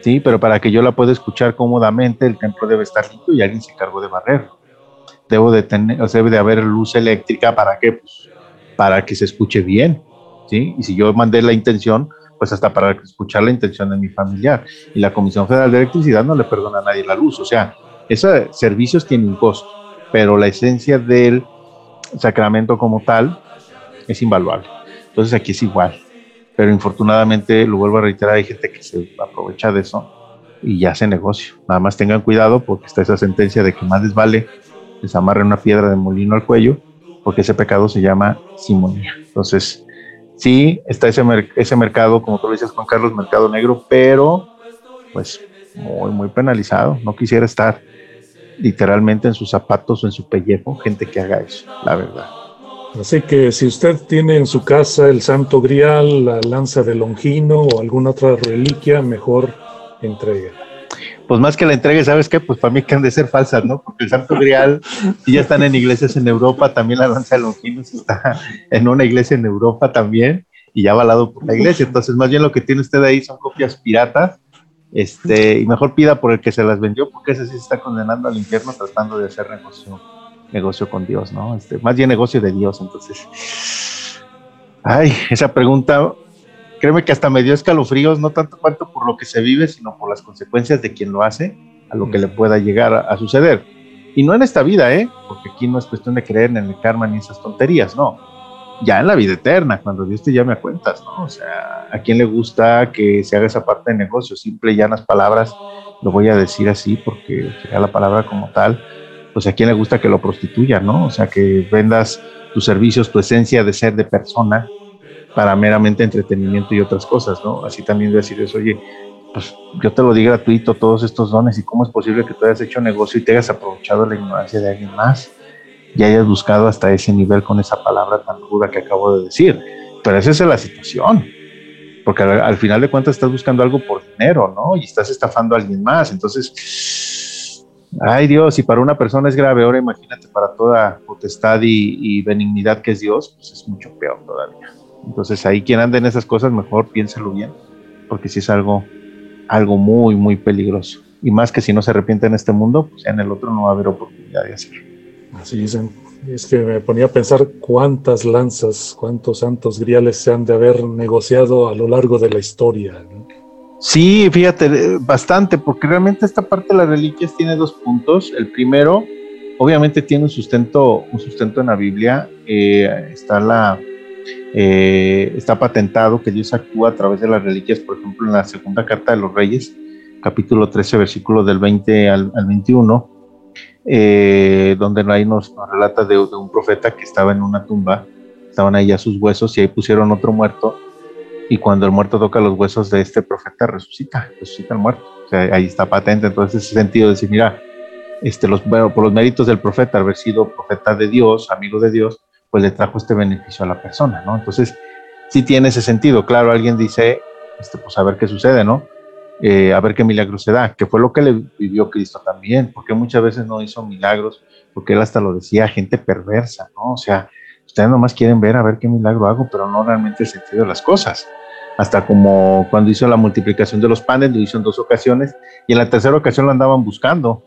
[0.02, 3.40] Sí, pero para que yo la pueda escuchar cómodamente, el templo debe estar limpio y
[3.40, 4.50] alguien se encargó de barrer.
[5.26, 7.92] Debo de tener, o sea, debe de haber luz eléctrica, ¿para qué?
[7.92, 8.28] Pues
[8.76, 10.02] para que se escuche bien,
[10.46, 10.74] ¿sí?
[10.76, 12.10] Y si yo mandé la intención,
[12.44, 14.66] pues hasta para escuchar la intención de mi familiar.
[14.94, 17.40] Y la Comisión Federal de Electricidad no le perdona a nadie la luz.
[17.40, 17.74] O sea,
[18.06, 19.66] esos servicios tienen un costo,
[20.12, 21.42] pero la esencia del
[22.18, 23.34] sacramento como tal
[24.06, 24.66] es invaluable.
[25.08, 25.98] Entonces aquí es igual.
[26.54, 30.06] Pero infortunadamente, lo vuelvo a reiterar, hay gente que se aprovecha de eso
[30.62, 31.54] y ya hace negocio.
[31.66, 34.46] Nada más tengan cuidado porque está esa sentencia de que más les vale
[35.00, 36.76] les amarren una piedra de molino al cuello
[37.22, 39.14] porque ese pecado se llama simonía.
[39.18, 39.83] Entonces,
[40.36, 41.22] sí está ese,
[41.56, 44.48] ese mercado, como tú lo dices, Juan Carlos, mercado negro, pero
[45.12, 45.40] pues
[45.74, 46.98] muy, muy penalizado.
[47.02, 47.80] No quisiera estar
[48.58, 52.26] literalmente en sus zapatos o en su pellejo, gente que haga eso, la verdad.
[52.98, 57.62] Así que si usted tiene en su casa el Santo Grial, la lanza de Longino
[57.62, 59.52] o alguna otra reliquia, mejor
[60.00, 60.63] entregue.
[61.26, 62.38] Pues más que la entregue, ¿sabes qué?
[62.40, 63.82] Pues para mí que han de ser falsas, ¿no?
[63.82, 64.80] Porque el Santo Grial,
[65.24, 68.38] si ya están en iglesias en Europa, también la lanza de Longino está
[68.70, 71.86] en una iglesia en Europa también y ya avalado por la iglesia.
[71.86, 74.38] Entonces, más bien lo que tiene usted ahí son copias piratas
[74.94, 77.80] este, y mejor pida por el que se las vendió, porque ese sí se está
[77.80, 80.00] condenando al infierno tratando de hacer negocio,
[80.52, 81.56] negocio con Dios, ¿no?
[81.56, 83.26] Este, más bien negocio de Dios, entonces.
[84.84, 86.12] Ay, esa pregunta,
[86.84, 89.96] créeme que hasta me dio escalofríos, no tanto cuanto por lo que se vive, sino
[89.96, 91.56] por las consecuencias de quien lo hace,
[91.88, 93.64] a lo que le pueda llegar a, a suceder.
[94.14, 95.08] Y no en esta vida, ¿eh?
[95.26, 98.18] Porque aquí no es cuestión de creer en el karma ni esas tonterías, no
[98.82, 101.24] ya en la vida eterna, cuando Dios te llame a cuentas, ¿no?
[101.24, 104.36] O sea, ¿a quién le gusta que se haga esa parte de negocio?
[104.36, 105.54] Simple y llanas palabras,
[106.02, 108.78] lo voy a decir así porque sería la palabra como tal,
[109.32, 111.06] pues a quién le gusta que lo prostituya, ¿no?
[111.06, 112.20] O sea, que vendas
[112.52, 114.68] tus servicios, tu esencia de ser de persona
[115.34, 117.64] para meramente entretenimiento y otras cosas, ¿no?
[117.64, 118.78] Así también decir eso, oye,
[119.32, 122.44] pues yo te lo di gratuito todos estos dones y cómo es posible que tú
[122.44, 125.30] hayas hecho negocio y te hayas aprovechado la ignorancia de alguien más
[125.96, 129.60] y hayas buscado hasta ese nivel con esa palabra tan ruda que acabo de decir.
[130.02, 131.24] Pero esa es la situación,
[132.04, 134.76] porque al, final de cuentas estás buscando algo por dinero, ¿no?
[134.76, 136.12] Y estás estafando a alguien más.
[136.12, 137.64] Entonces,
[138.00, 142.82] ay Dios, si para una persona es grave, ahora imagínate para toda potestad y, benignidad
[142.82, 144.73] que es Dios, pues es mucho peor todavía.
[145.06, 147.50] Entonces ahí quien anda en esas cosas, mejor piénselo bien,
[148.08, 148.84] porque si es algo,
[149.48, 151.00] algo muy, muy peligroso.
[151.22, 153.62] Y más que si no se arrepiente en este mundo, pues en el otro no
[153.62, 154.82] va a haber oportunidad de hacerlo.
[155.34, 155.90] Así dicen.
[156.28, 160.82] Es que me ponía a pensar cuántas lanzas, cuántos santos griales se han de haber
[160.82, 163.04] negociado a lo largo de la historia.
[163.78, 168.32] Sí, fíjate, eh, bastante, porque realmente esta parte de las reliquias tiene dos puntos.
[168.36, 169.04] El primero,
[169.58, 172.30] obviamente tiene un sustento, un sustento en la Biblia.
[172.46, 173.78] Eh, está la
[174.54, 178.44] eh, está patentado que Dios actúa a través de las reliquias, por ejemplo, en la
[178.44, 179.76] segunda carta de los Reyes,
[180.22, 183.14] capítulo 13, versículo del 20 al, al 21
[183.86, 188.06] eh, donde ahí nos, nos relata de, un profeta que estaba en una tumba,
[188.48, 190.78] estaban ahí ya sus huesos y ahí pusieron otro muerto
[191.50, 195.04] y cuando el muerto toca los huesos de este profeta resucita, resucita el muerto.
[195.26, 197.60] O sea, ahí está patente, entonces ese sentido de decir, mira,
[198.22, 202.23] este, por los méritos del profeta, haber sido profeta de Dios, amigo de Dios,
[202.54, 204.36] pues le trajo este beneficio a la persona, ¿no?
[204.36, 204.78] Entonces,
[205.28, 206.24] sí tiene ese sentido.
[206.24, 207.20] Claro, alguien dice,
[207.58, 208.84] este, pues a ver qué sucede, ¿no?
[209.40, 212.70] Eh, a ver qué milagro se da, que fue lo que le vivió Cristo también,
[212.72, 214.40] porque muchas veces no hizo milagros,
[214.72, 216.92] porque él hasta lo decía, gente perversa, ¿no?
[216.92, 217.28] O sea,
[217.66, 220.68] ustedes nomás quieren ver a ver qué milagro hago, pero no realmente el sentido de
[220.68, 221.26] las cosas.
[221.76, 225.34] Hasta como cuando hizo la multiplicación de los panes, lo hizo en dos ocasiones,
[225.66, 227.42] y en la tercera ocasión lo andaban buscando.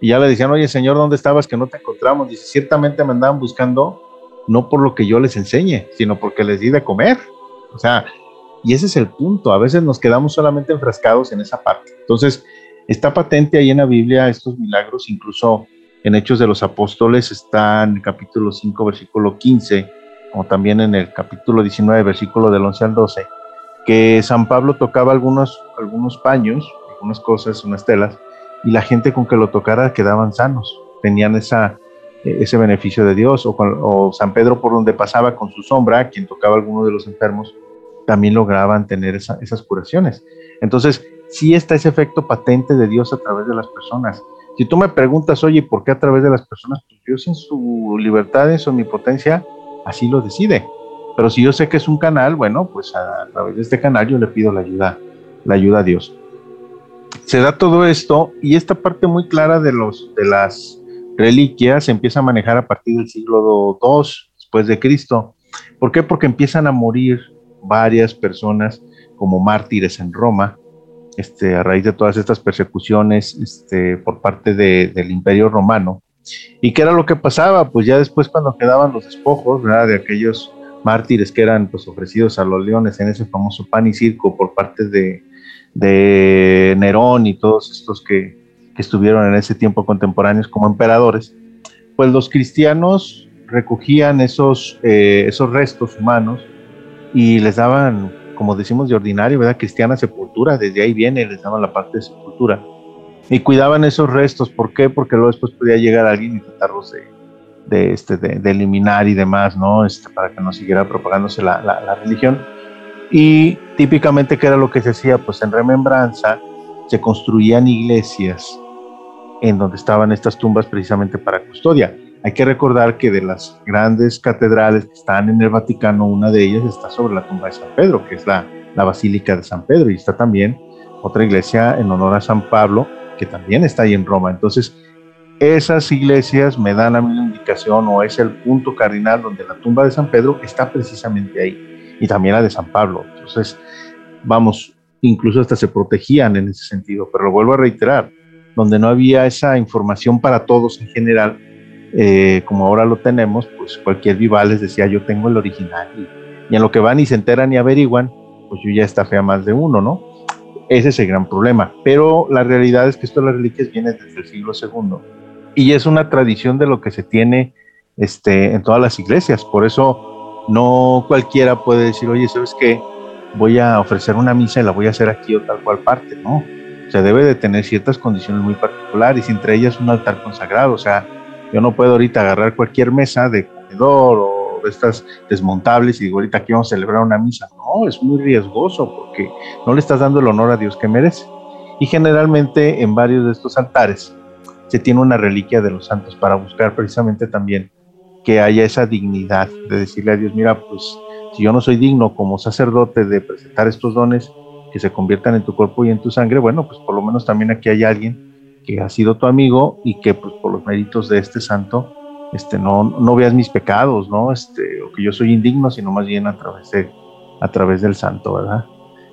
[0.00, 2.28] Y ya le decían, oye Señor, ¿dónde estabas que no te encontramos?
[2.28, 4.04] Dice, ciertamente me andaban buscando,
[4.48, 7.18] no por lo que yo les enseñe, sino porque les di de comer.
[7.72, 8.06] O sea,
[8.64, 9.52] y ese es el punto.
[9.52, 11.92] A veces nos quedamos solamente enfrascados en esa parte.
[12.00, 12.44] Entonces,
[12.88, 15.66] está patente ahí en la Biblia estos milagros, incluso
[16.04, 19.90] en Hechos de los Apóstoles está en el capítulo 5, versículo 15,
[20.32, 23.26] como también en el capítulo 19, versículo del 11 al 12,
[23.84, 28.18] que San Pablo tocaba algunos, algunos paños, algunas cosas, unas telas,
[28.64, 31.78] y la gente con que lo tocara quedaban sanos, tenían esa,
[32.24, 36.54] ese beneficio de Dios, o, San Pedro por donde pasaba con su sombra, quien tocaba
[36.54, 37.54] a alguno de los enfermos,
[38.06, 40.24] también lograban tener esas curaciones.
[40.60, 44.22] Entonces, sí está ese efecto patente de Dios a través de las personas.
[44.56, 46.82] Si tú me preguntas, oye, ¿por qué a través de las personas?
[46.88, 49.44] Pues Dios en su libertad, en su omnipotencia,
[49.84, 50.66] así lo decide.
[51.16, 54.08] Pero si yo sé que es un canal, bueno, pues a, través de este canal
[54.08, 54.98] yo le pido la ayuda,
[55.44, 56.14] la ayuda a Dios.
[57.24, 60.77] Se da todo esto y esta parte muy clara de, los, de las
[61.18, 65.34] reliquias se empieza a manejar a partir del siglo II después de Cristo.
[65.80, 66.02] ¿Por qué?
[66.02, 67.20] Porque empiezan a morir
[67.62, 68.80] varias personas
[69.16, 70.56] como mártires en Roma,
[71.16, 76.02] este, a raíz de todas estas persecuciones este, por parte del imperio romano.
[76.60, 77.68] ¿Y qué era lo que pasaba?
[77.68, 80.52] Pues ya después cuando quedaban los despojos de aquellos
[80.84, 84.54] mártires que eran pues, ofrecidos a los leones en ese famoso pan y circo por
[84.54, 85.24] parte de,
[85.74, 88.38] de Nerón y todos estos que,
[88.78, 91.34] que, estuvieron en ese tiempo contemporáneos como emperadores,
[91.96, 96.40] pues los cristianos recogían esos, eh, esos restos humanos
[97.12, 99.56] y les daban, como decimos de ordinario, ¿verdad?
[99.58, 102.62] Cristiana sepultura, desde ahí viene, les daban la parte de sepultura.
[103.28, 104.88] Y cuidaban esos restos, ¿por qué?
[104.88, 106.94] Porque luego después podía llegar alguien y tratarlos
[107.66, 109.84] de, este, de, eliminar y demás, ¿no?
[109.84, 112.38] Este, para que no siguiera propagándose la, la religión.
[113.10, 115.18] Y típicamente, ¿qué era lo que se hacía?
[115.18, 116.38] Pues en remembranza
[116.88, 118.58] se construían iglesias
[119.42, 121.96] en donde estaban estas tumbas precisamente para custodia.
[122.24, 126.42] hay que recordar que de las grandes catedrales que están en el Vaticano, una de
[126.42, 129.64] ellas está sobre la tumba de San Pedro, que es la, la Basílica de San
[129.66, 130.58] Pedro, y está también
[131.02, 134.30] otra iglesia en honor a San Pablo, que también está ahí en Roma.
[134.30, 134.76] Entonces,
[135.40, 139.54] esas iglesias me dan a mí la indicación o es el punto cardinal donde la
[139.54, 143.04] tumba de San Pedro está precisamente ahí y también la de San Pablo.
[143.14, 143.58] Entonces,
[144.24, 148.10] vamos, incluso hasta se protegían en ese sentido, pero lo vuelvo a reiterar,
[148.54, 151.38] donde no había esa información para todos en general,
[151.94, 155.88] eh, como ahora lo tenemos, pues cualquier vival les decía yo tengo el original
[156.50, 158.10] y, en lo que van y se enteran y averiguan,
[158.48, 160.02] pues yo ya está fea más de uno, ¿no?
[160.68, 161.72] Ese es el gran problema.
[161.84, 164.98] Pero la realidad es que esto de las reliquias viene desde el siglo II
[165.54, 167.54] y es una tradición de lo que se tiene
[167.96, 169.44] este, en todas las iglesias.
[169.44, 172.80] Por eso no cualquiera puede decir, oye, ¿sabes qué?
[173.34, 176.16] Voy a ofrecer una misa y la voy a hacer aquí o tal cual parte,
[176.16, 176.42] ¿no?
[176.88, 180.72] O sea, debe de tener ciertas condiciones muy particulares, entre ellas un altar consagrado.
[180.72, 181.06] O sea,
[181.52, 186.18] yo no puedo ahorita agarrar cualquier mesa de comedor o de estas desmontables y digo,
[186.18, 187.46] ahorita aquí vamos a celebrar una misa.
[187.56, 189.30] No, es muy riesgoso porque
[189.66, 191.26] no le estás dando el honor a Dios que merece.
[191.78, 194.14] Y generalmente en varios de estos altares
[194.68, 197.70] se tiene una reliquia de los santos para buscar precisamente también
[198.24, 200.82] que haya esa dignidad de decirle a Dios, mira, pues
[201.34, 204.30] si yo no soy digno como sacerdote de presentar estos dones
[204.72, 207.24] que se conviertan en tu cuerpo y en tu sangre, bueno, pues por lo menos
[207.24, 211.08] también aquí hay alguien que ha sido tu amigo y que pues por los méritos
[211.08, 211.92] de este santo,
[212.32, 214.30] este, no, no veas mis pecados, ¿no?
[214.30, 216.90] Este, o que yo soy indigno, sino más bien a través, de,
[217.40, 218.66] a través del santo, ¿verdad?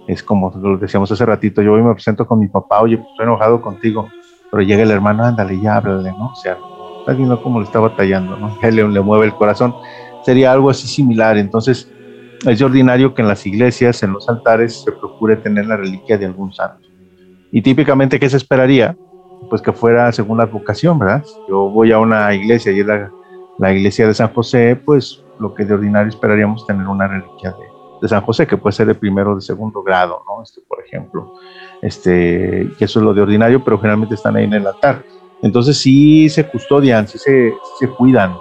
[0.08, 3.10] Es como lo decíamos hace ratito, yo hoy me presento con mi papá, oye, pues
[3.12, 4.08] estoy enojado contigo,
[4.52, 6.28] pero llega el hermano, ándale, ya háblale, ¿no?
[6.28, 6.58] O sea,
[7.00, 8.58] estás viendo cómo le está batallando, ¿no?
[8.62, 9.74] Él le, le mueve el corazón.
[10.24, 11.38] Sería algo así similar.
[11.38, 11.92] Entonces,
[12.52, 16.26] es ordinario que en las iglesias, en los altares, se procure tener la reliquia de
[16.26, 16.88] algún santo.
[17.52, 18.96] Y típicamente, ¿qué se esperaría?
[19.50, 21.24] Pues que fuera según la vocación, ¿verdad?
[21.50, 25.66] Yo voy a una iglesia y es la, iglesia de San José, pues lo que
[25.66, 27.66] de ordinario esperaríamos tener una reliquia de,
[28.02, 30.44] de San José, que puede ser de primero o de segundo grado, ¿no?
[30.44, 31.34] Este, por ejemplo,
[31.82, 35.04] este, que eso es lo de ordinario, pero generalmente están ahí en el altar.
[35.42, 38.36] Entonces sí se custodian, sí se, se cuidan,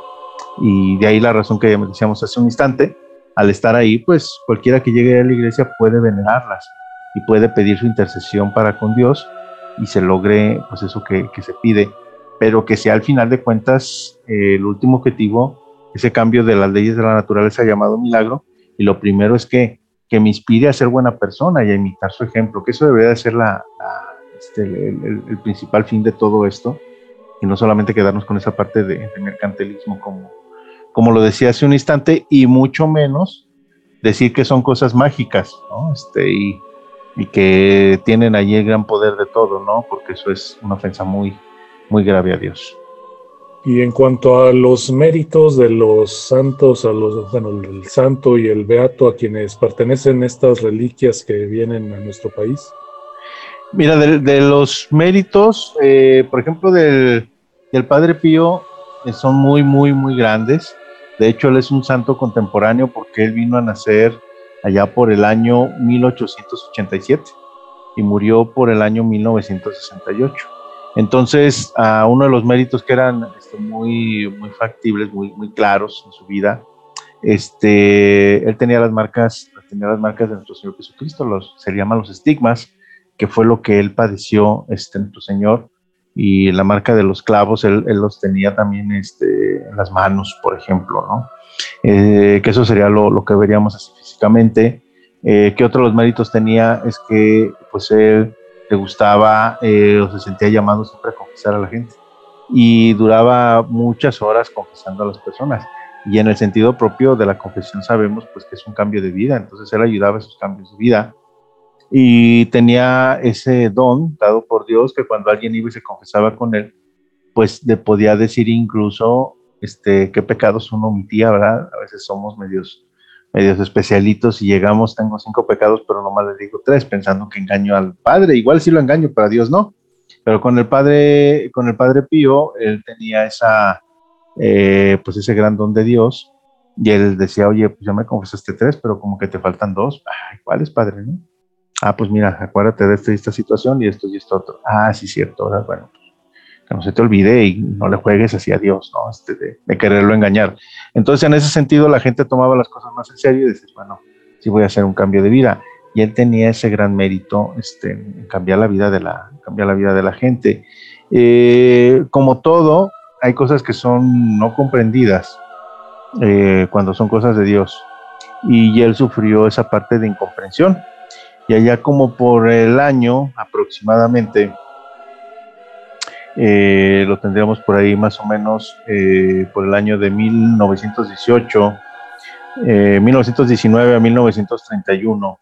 [0.59, 2.97] y de ahí la razón que ya decíamos hace un instante,
[3.37, 6.69] al estar ahí, pues cualquiera que llegue a la iglesia puede venerarlas
[7.15, 9.27] y puede pedir su intercesión para con Dios
[9.79, 11.91] y se logre pues eso que, se pide,
[12.39, 16.71] pero que sea al final de cuentas eh, el último objetivo, ese cambio de las
[16.71, 18.45] leyes de la naturaleza llamado milagro,
[18.77, 22.13] y lo primero es que, que me inspire a ser buena persona y a imitar
[22.13, 23.65] su ejemplo, que eso debería de ser la,
[24.39, 26.79] este, el, el, principal fin de todo esto,
[27.41, 30.31] y no solamente quedarnos con esa parte de, de mercantilismo como,
[30.95, 33.47] como lo decía hace un instante, y mucho menos
[34.01, 35.93] decir que son cosas mágicas, ¿no?
[35.93, 36.61] Este, y,
[37.17, 39.85] y que tienen allí el gran poder de todo, ¿no?
[39.91, 41.37] Porque eso es una ofensa muy,
[41.91, 42.79] muy grave a Dios.
[43.67, 48.49] Y en cuanto a los méritos de los santos, a los, bueno, el santo y
[48.49, 52.61] el beato a quienes pertenecen estas reliquias que vienen a nuestro país.
[53.73, 57.29] Mira, de, de los méritos, eh, por ejemplo, del,
[57.73, 58.63] del Padre Pío,
[59.07, 60.77] eh, son muy, muy, muy grandes.
[61.19, 64.19] De hecho, él es un santo contemporáneo porque él vino a nacer
[64.63, 67.23] allá por el año 1887
[67.97, 70.35] y murió por el año 1968.
[70.97, 76.05] Entonces, a uno de los méritos que eran este, muy, muy factibles, muy, muy claros
[76.07, 76.63] en su vida,
[77.23, 81.99] este, él tenía las marcas, tenía las marcas de nuestro Señor Jesucristo, los, se llaman
[81.99, 82.73] los estigmas,
[83.17, 85.69] que fue lo que él padeció, este, nuestro Señor,
[86.15, 90.39] y la marca de los clavos, él, él los tenía también este, en las manos,
[90.43, 91.29] por ejemplo, ¿no?
[91.83, 94.83] Eh, que eso sería lo, lo, que veríamos así físicamente.
[95.23, 98.35] Eh, que otro de los méritos tenía es que, pues, él
[98.71, 101.95] le gustaba eh, o se sentía llamado siempre a confesar a la gente.
[102.51, 105.67] Y duraba muchas horas confesando a las personas.
[106.07, 109.11] Y en el sentido propio de la confesión sabemos pues que es un cambio de
[109.11, 109.37] vida.
[109.37, 111.15] Entonces él ayudaba a esos cambios de vida
[111.91, 116.55] y tenía ese don dado por Dios que cuando alguien iba y se confesaba con
[116.55, 116.75] él
[117.35, 122.85] pues le podía decir incluso este qué pecados uno omitía verdad a veces somos medios
[123.35, 127.75] medios especialitos y llegamos, tengo cinco pecados, pero nomás le digo tres, pensando que engaño
[127.77, 128.37] al Padre.
[128.37, 129.75] Igual sí lo engaño, pero a Dios no.
[130.23, 133.83] Pero con el Padre, con el Padre Pío, él tenía esa,
[134.39, 136.31] eh, pues ese gran don de Dios
[136.77, 140.03] y él decía, oye, pues ya me confesaste tres, pero como que te faltan dos.
[140.07, 141.03] Ay, ¿cuál es Padre?
[141.05, 141.19] No?
[141.83, 144.61] Ah, pues mira, acuérdate de esta, esta situación y esto y esto otro.
[144.65, 145.67] Ah, sí, cierto, ¿verdad?
[145.67, 145.91] Bueno,
[146.69, 149.11] que no se te olvide y no le juegues así a Dios, ¿no?
[149.11, 150.57] Este, de, de, quererlo engañar.
[150.95, 154.01] Entonces, en ese sentido, la gente tomaba las cosas más en serio y decía, bueno,
[154.41, 155.63] sí voy a hacer un cambio de vida.
[155.95, 159.75] Y él tenía ese gran mérito este, en cambiar la vida de la, cambiar la,
[159.75, 160.65] vida de la gente.
[161.11, 162.91] Eh, como todo,
[163.23, 165.39] hay cosas que son no comprendidas
[166.21, 167.83] eh, cuando son cosas de Dios.
[168.43, 170.79] Y él sufrió esa parte de incomprensión.
[171.47, 174.53] Y allá como por el año aproximadamente,
[176.37, 181.79] eh, lo tendríamos por ahí más o menos eh, por el año de 1918,
[182.57, 185.39] 1919 a 1931.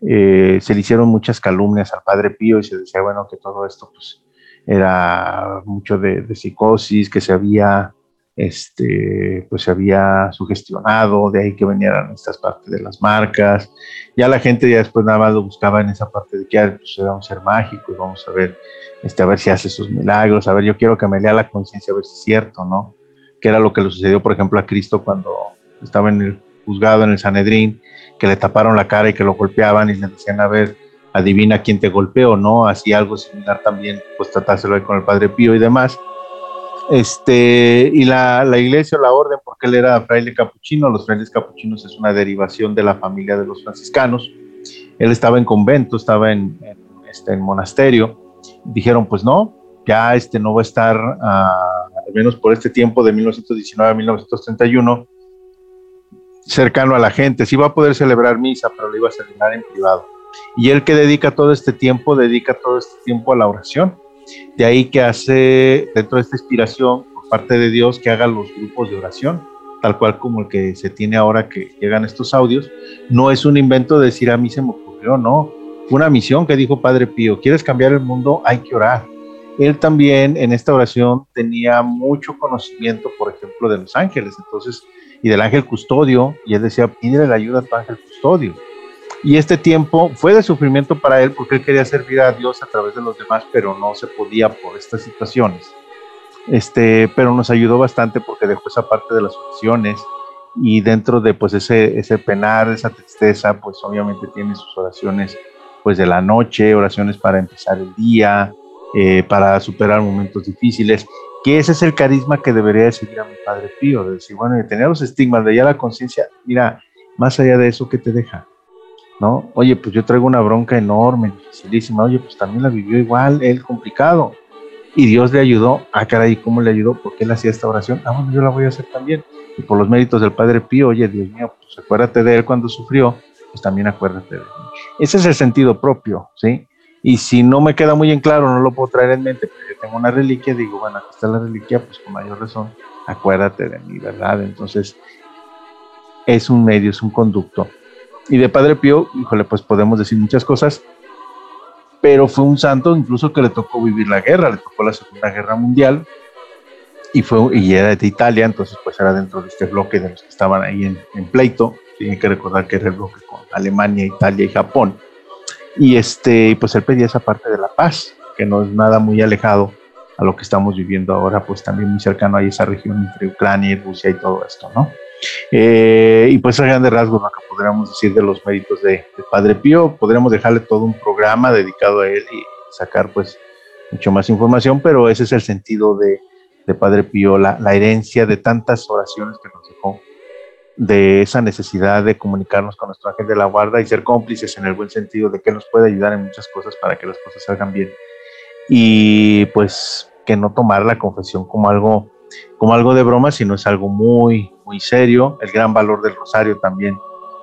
[0.00, 3.90] se le hicieron muchas calumnias al padre Pío y se decía, bueno, que todo esto
[3.92, 4.22] pues
[4.66, 7.94] era mucho de psicosis, que se había
[8.38, 13.68] este, pues se había sugestionado, de ahí que venían estas partes de las marcas.
[14.16, 16.94] Ya la gente ya después nada más lo buscaba en esa parte de que pues,
[16.98, 18.56] vamos a ser mágicos, vamos a ver,
[19.02, 21.50] este, a ver si hace sus milagros, a ver, yo quiero que me lea la
[21.50, 22.94] conciencia, a ver si es cierto, ¿no?
[23.40, 25.34] Que era lo que le sucedió, por ejemplo, a Cristo cuando
[25.82, 27.82] estaba en el juzgado en el Sanedrín,
[28.20, 30.76] que le taparon la cara y que lo golpeaban y le decían, a ver,
[31.12, 32.68] adivina quién te golpeó, ¿no?
[32.68, 35.98] Así algo similar también, pues tratárselo ahí con el Padre Pío y demás
[36.90, 41.30] este, y la, la, iglesia o la orden, porque él era fraile capuchino, los frailes
[41.30, 44.30] capuchinos es una derivación de la familia de los franciscanos.
[44.98, 46.58] Él estaba en convento, estaba en,
[47.10, 48.18] este, en monasterio.
[48.64, 49.54] Dijeron, pues no,
[49.86, 53.94] ya este no va a estar, ah, al menos por este tiempo de 1919 a
[53.94, 55.06] 1931,
[56.46, 57.44] cercano a la gente.
[57.44, 60.06] Sí va a poder celebrar misa, pero lo iba a celebrar en privado.
[60.56, 63.94] Y él que dedica todo este tiempo, dedica todo este tiempo a la oración
[64.56, 68.48] de ahí que hace, dentro de esta inspiración por parte de Dios, que haga los
[68.56, 69.42] grupos de oración,
[69.82, 72.70] tal cual como el que se tiene ahora que llegan estos audios.
[73.08, 75.52] No es un invento de decir a mí se me ocurrió, no.
[75.90, 78.42] Una misión que dijo Padre Pío, ¿quieres cambiar el mundo?
[78.44, 79.06] Hay que orar.
[79.58, 84.82] Él también en esta oración tenía mucho conocimiento, por ejemplo, de los ángeles, entonces,
[85.22, 88.54] y del ángel custodio, y él decía, pídele la ayuda a tu ángel custodio
[89.22, 92.66] y este tiempo fue de sufrimiento para él porque él quería servir a Dios a
[92.66, 95.70] través de los demás, pero no se podía por estas situaciones.
[96.46, 100.00] Este, pero nos ayudó bastante porque dejó esa parte de las oraciones
[100.56, 105.36] y dentro de pues ese, ese penar, esa tristeza, pues obviamente tiene sus oraciones
[105.82, 108.52] pues de la noche, oraciones para empezar el día,
[108.94, 111.06] eh, para superar momentos difíciles,
[111.44, 114.36] que ese es el carisma que debería de seguir a mi Padre Pío, de decir,
[114.36, 116.82] bueno, de tener los estigmas, de ya la conciencia, mira,
[117.16, 118.46] más allá de eso, ¿qué te deja?
[119.20, 119.50] ¿No?
[119.54, 123.62] Oye, pues yo traigo una bronca enorme, dificilísima, oye, pues también la vivió igual, él
[123.62, 124.32] complicado.
[124.94, 126.94] Y Dios le ayudó, ah, caray, ¿cómo le ayudó?
[126.94, 129.24] Porque él hacía esta oración, ah, bueno, yo la voy a hacer también.
[129.56, 132.68] Y por los méritos del Padre Pío, oye, Dios mío, pues acuérdate de él cuando
[132.68, 133.16] sufrió,
[133.52, 134.46] pues también acuérdate de él.
[134.98, 136.66] Ese es el sentido propio, ¿sí?
[137.02, 139.80] Y si no me queda muy en claro, no lo puedo traer en mente, porque
[139.80, 142.70] tengo una reliquia, digo, bueno, aquí está la reliquia, pues con mayor razón,
[143.06, 144.42] acuérdate de mí, ¿verdad?
[144.42, 144.96] Entonces,
[146.26, 147.68] es un medio, es un conducto
[148.28, 150.82] y de Padre Pío, híjole, pues podemos decir muchas cosas,
[152.00, 155.30] pero fue un santo incluso que le tocó vivir la guerra, le tocó la Segunda
[155.30, 156.06] Guerra Mundial
[157.12, 160.22] y, fue, y era de Italia, entonces pues era dentro de este bloque de los
[160.22, 161.74] que estaban ahí en, pleito.
[161.96, 164.96] Tienen que recordar que era el bloque con Alemania, Italia y Japón.
[165.76, 169.20] Y este, pues él pedía esa parte de la paz, que no es nada muy
[169.20, 169.72] alejado
[170.16, 173.70] a lo que estamos viviendo ahora, pues también muy cercano a esa región entre Ucrania
[173.70, 174.90] y Rusia y todo esto, ¿no?
[175.50, 179.54] Eh, y pues a grandes rasgos lo que podríamos decir de los méritos de, Padre
[179.54, 183.38] Pío, podríamos dejarle todo un programa dedicado a él y sacar pues
[183.90, 186.20] mucho más información, pero ese es el sentido de,
[186.78, 190.00] Padre Pío, la, herencia de tantas oraciones que nos dejó,
[190.76, 194.66] de esa necesidad de comunicarnos con nuestro ángel de la guarda y ser cómplices en
[194.66, 197.42] el buen sentido de que nos puede ayudar en muchas cosas para que las cosas
[197.42, 197.90] salgan bien.
[198.68, 202.10] Y pues que no tomar la confesión como algo
[202.58, 205.38] como algo de broma, sino es algo muy, muy serio.
[205.40, 206.98] El gran valor del rosario también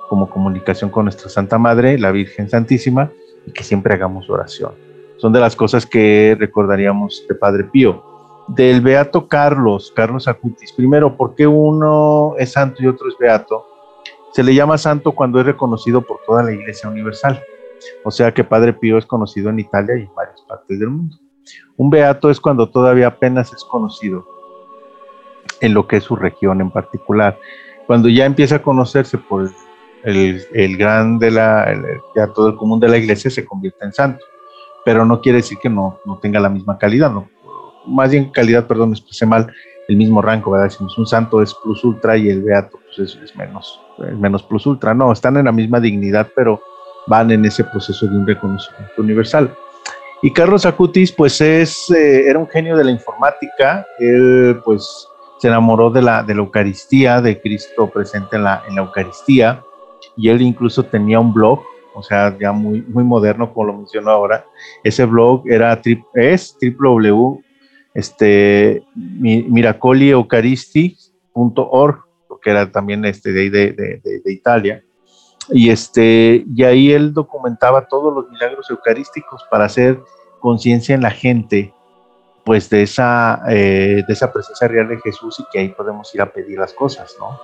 [0.08, 3.10] como comunicación con nuestra Santa Madre, la Virgen Santísima,
[3.44, 4.72] y que siempre hagamos oración.
[5.16, 8.04] Son de las cosas que recordaríamos de Padre Pío.
[8.46, 10.72] Del Beato Carlos, Carlos Acutis.
[10.72, 13.66] Primero, ¿por qué uno es santo y otro es beato?
[14.30, 17.42] Se le llama santo cuando es reconocido por toda la Iglesia Universal.
[18.04, 21.16] O sea que Padre Pío es conocido en Italia y en varias partes del mundo.
[21.76, 24.35] Un beato es cuando todavía apenas es conocido
[25.60, 27.38] en lo que es su región en particular.
[27.86, 29.50] Cuando ya empieza a conocerse por
[30.04, 31.72] el, el gran de la,
[32.14, 34.24] ya todo el común de la iglesia se convierte en santo,
[34.84, 37.28] pero no quiere decir que no, no tenga la misma calidad, no,
[37.86, 39.52] más bien calidad, perdón, expresé mal,
[39.88, 40.66] el mismo rango, ¿verdad?
[40.66, 43.80] Decimos un santo es plus ultra y el beato pues es, menos,
[44.18, 46.60] menos plus ultra, no, están en la misma dignidad, pero
[47.06, 49.54] van en ese proceso de un reconocimiento universal.
[50.22, 55.48] Y Carlos Acutis, pues es, eh, era un genio de la informática, él pues se
[55.48, 59.62] enamoró de la, de la Eucaristía, de Cristo presente en la, en la Eucaristía,
[60.16, 61.62] y él incluso tenía un blog,
[61.94, 64.46] o sea, ya muy, muy moderno, como lo mencionó ahora.
[64.84, 65.80] Ese blog era,
[66.14, 67.42] es www,
[67.94, 68.82] este,
[72.46, 74.84] que era también este, de, de, de, de, Italia.
[75.50, 80.00] Y, este, y ahí él documentaba todos los milagros eucarísticos para hacer
[80.40, 81.72] conciencia en la gente
[82.46, 86.22] pues de esa, eh, de esa presencia real de Jesús y que ahí podemos ir
[86.22, 87.40] a pedir las cosas, ¿no?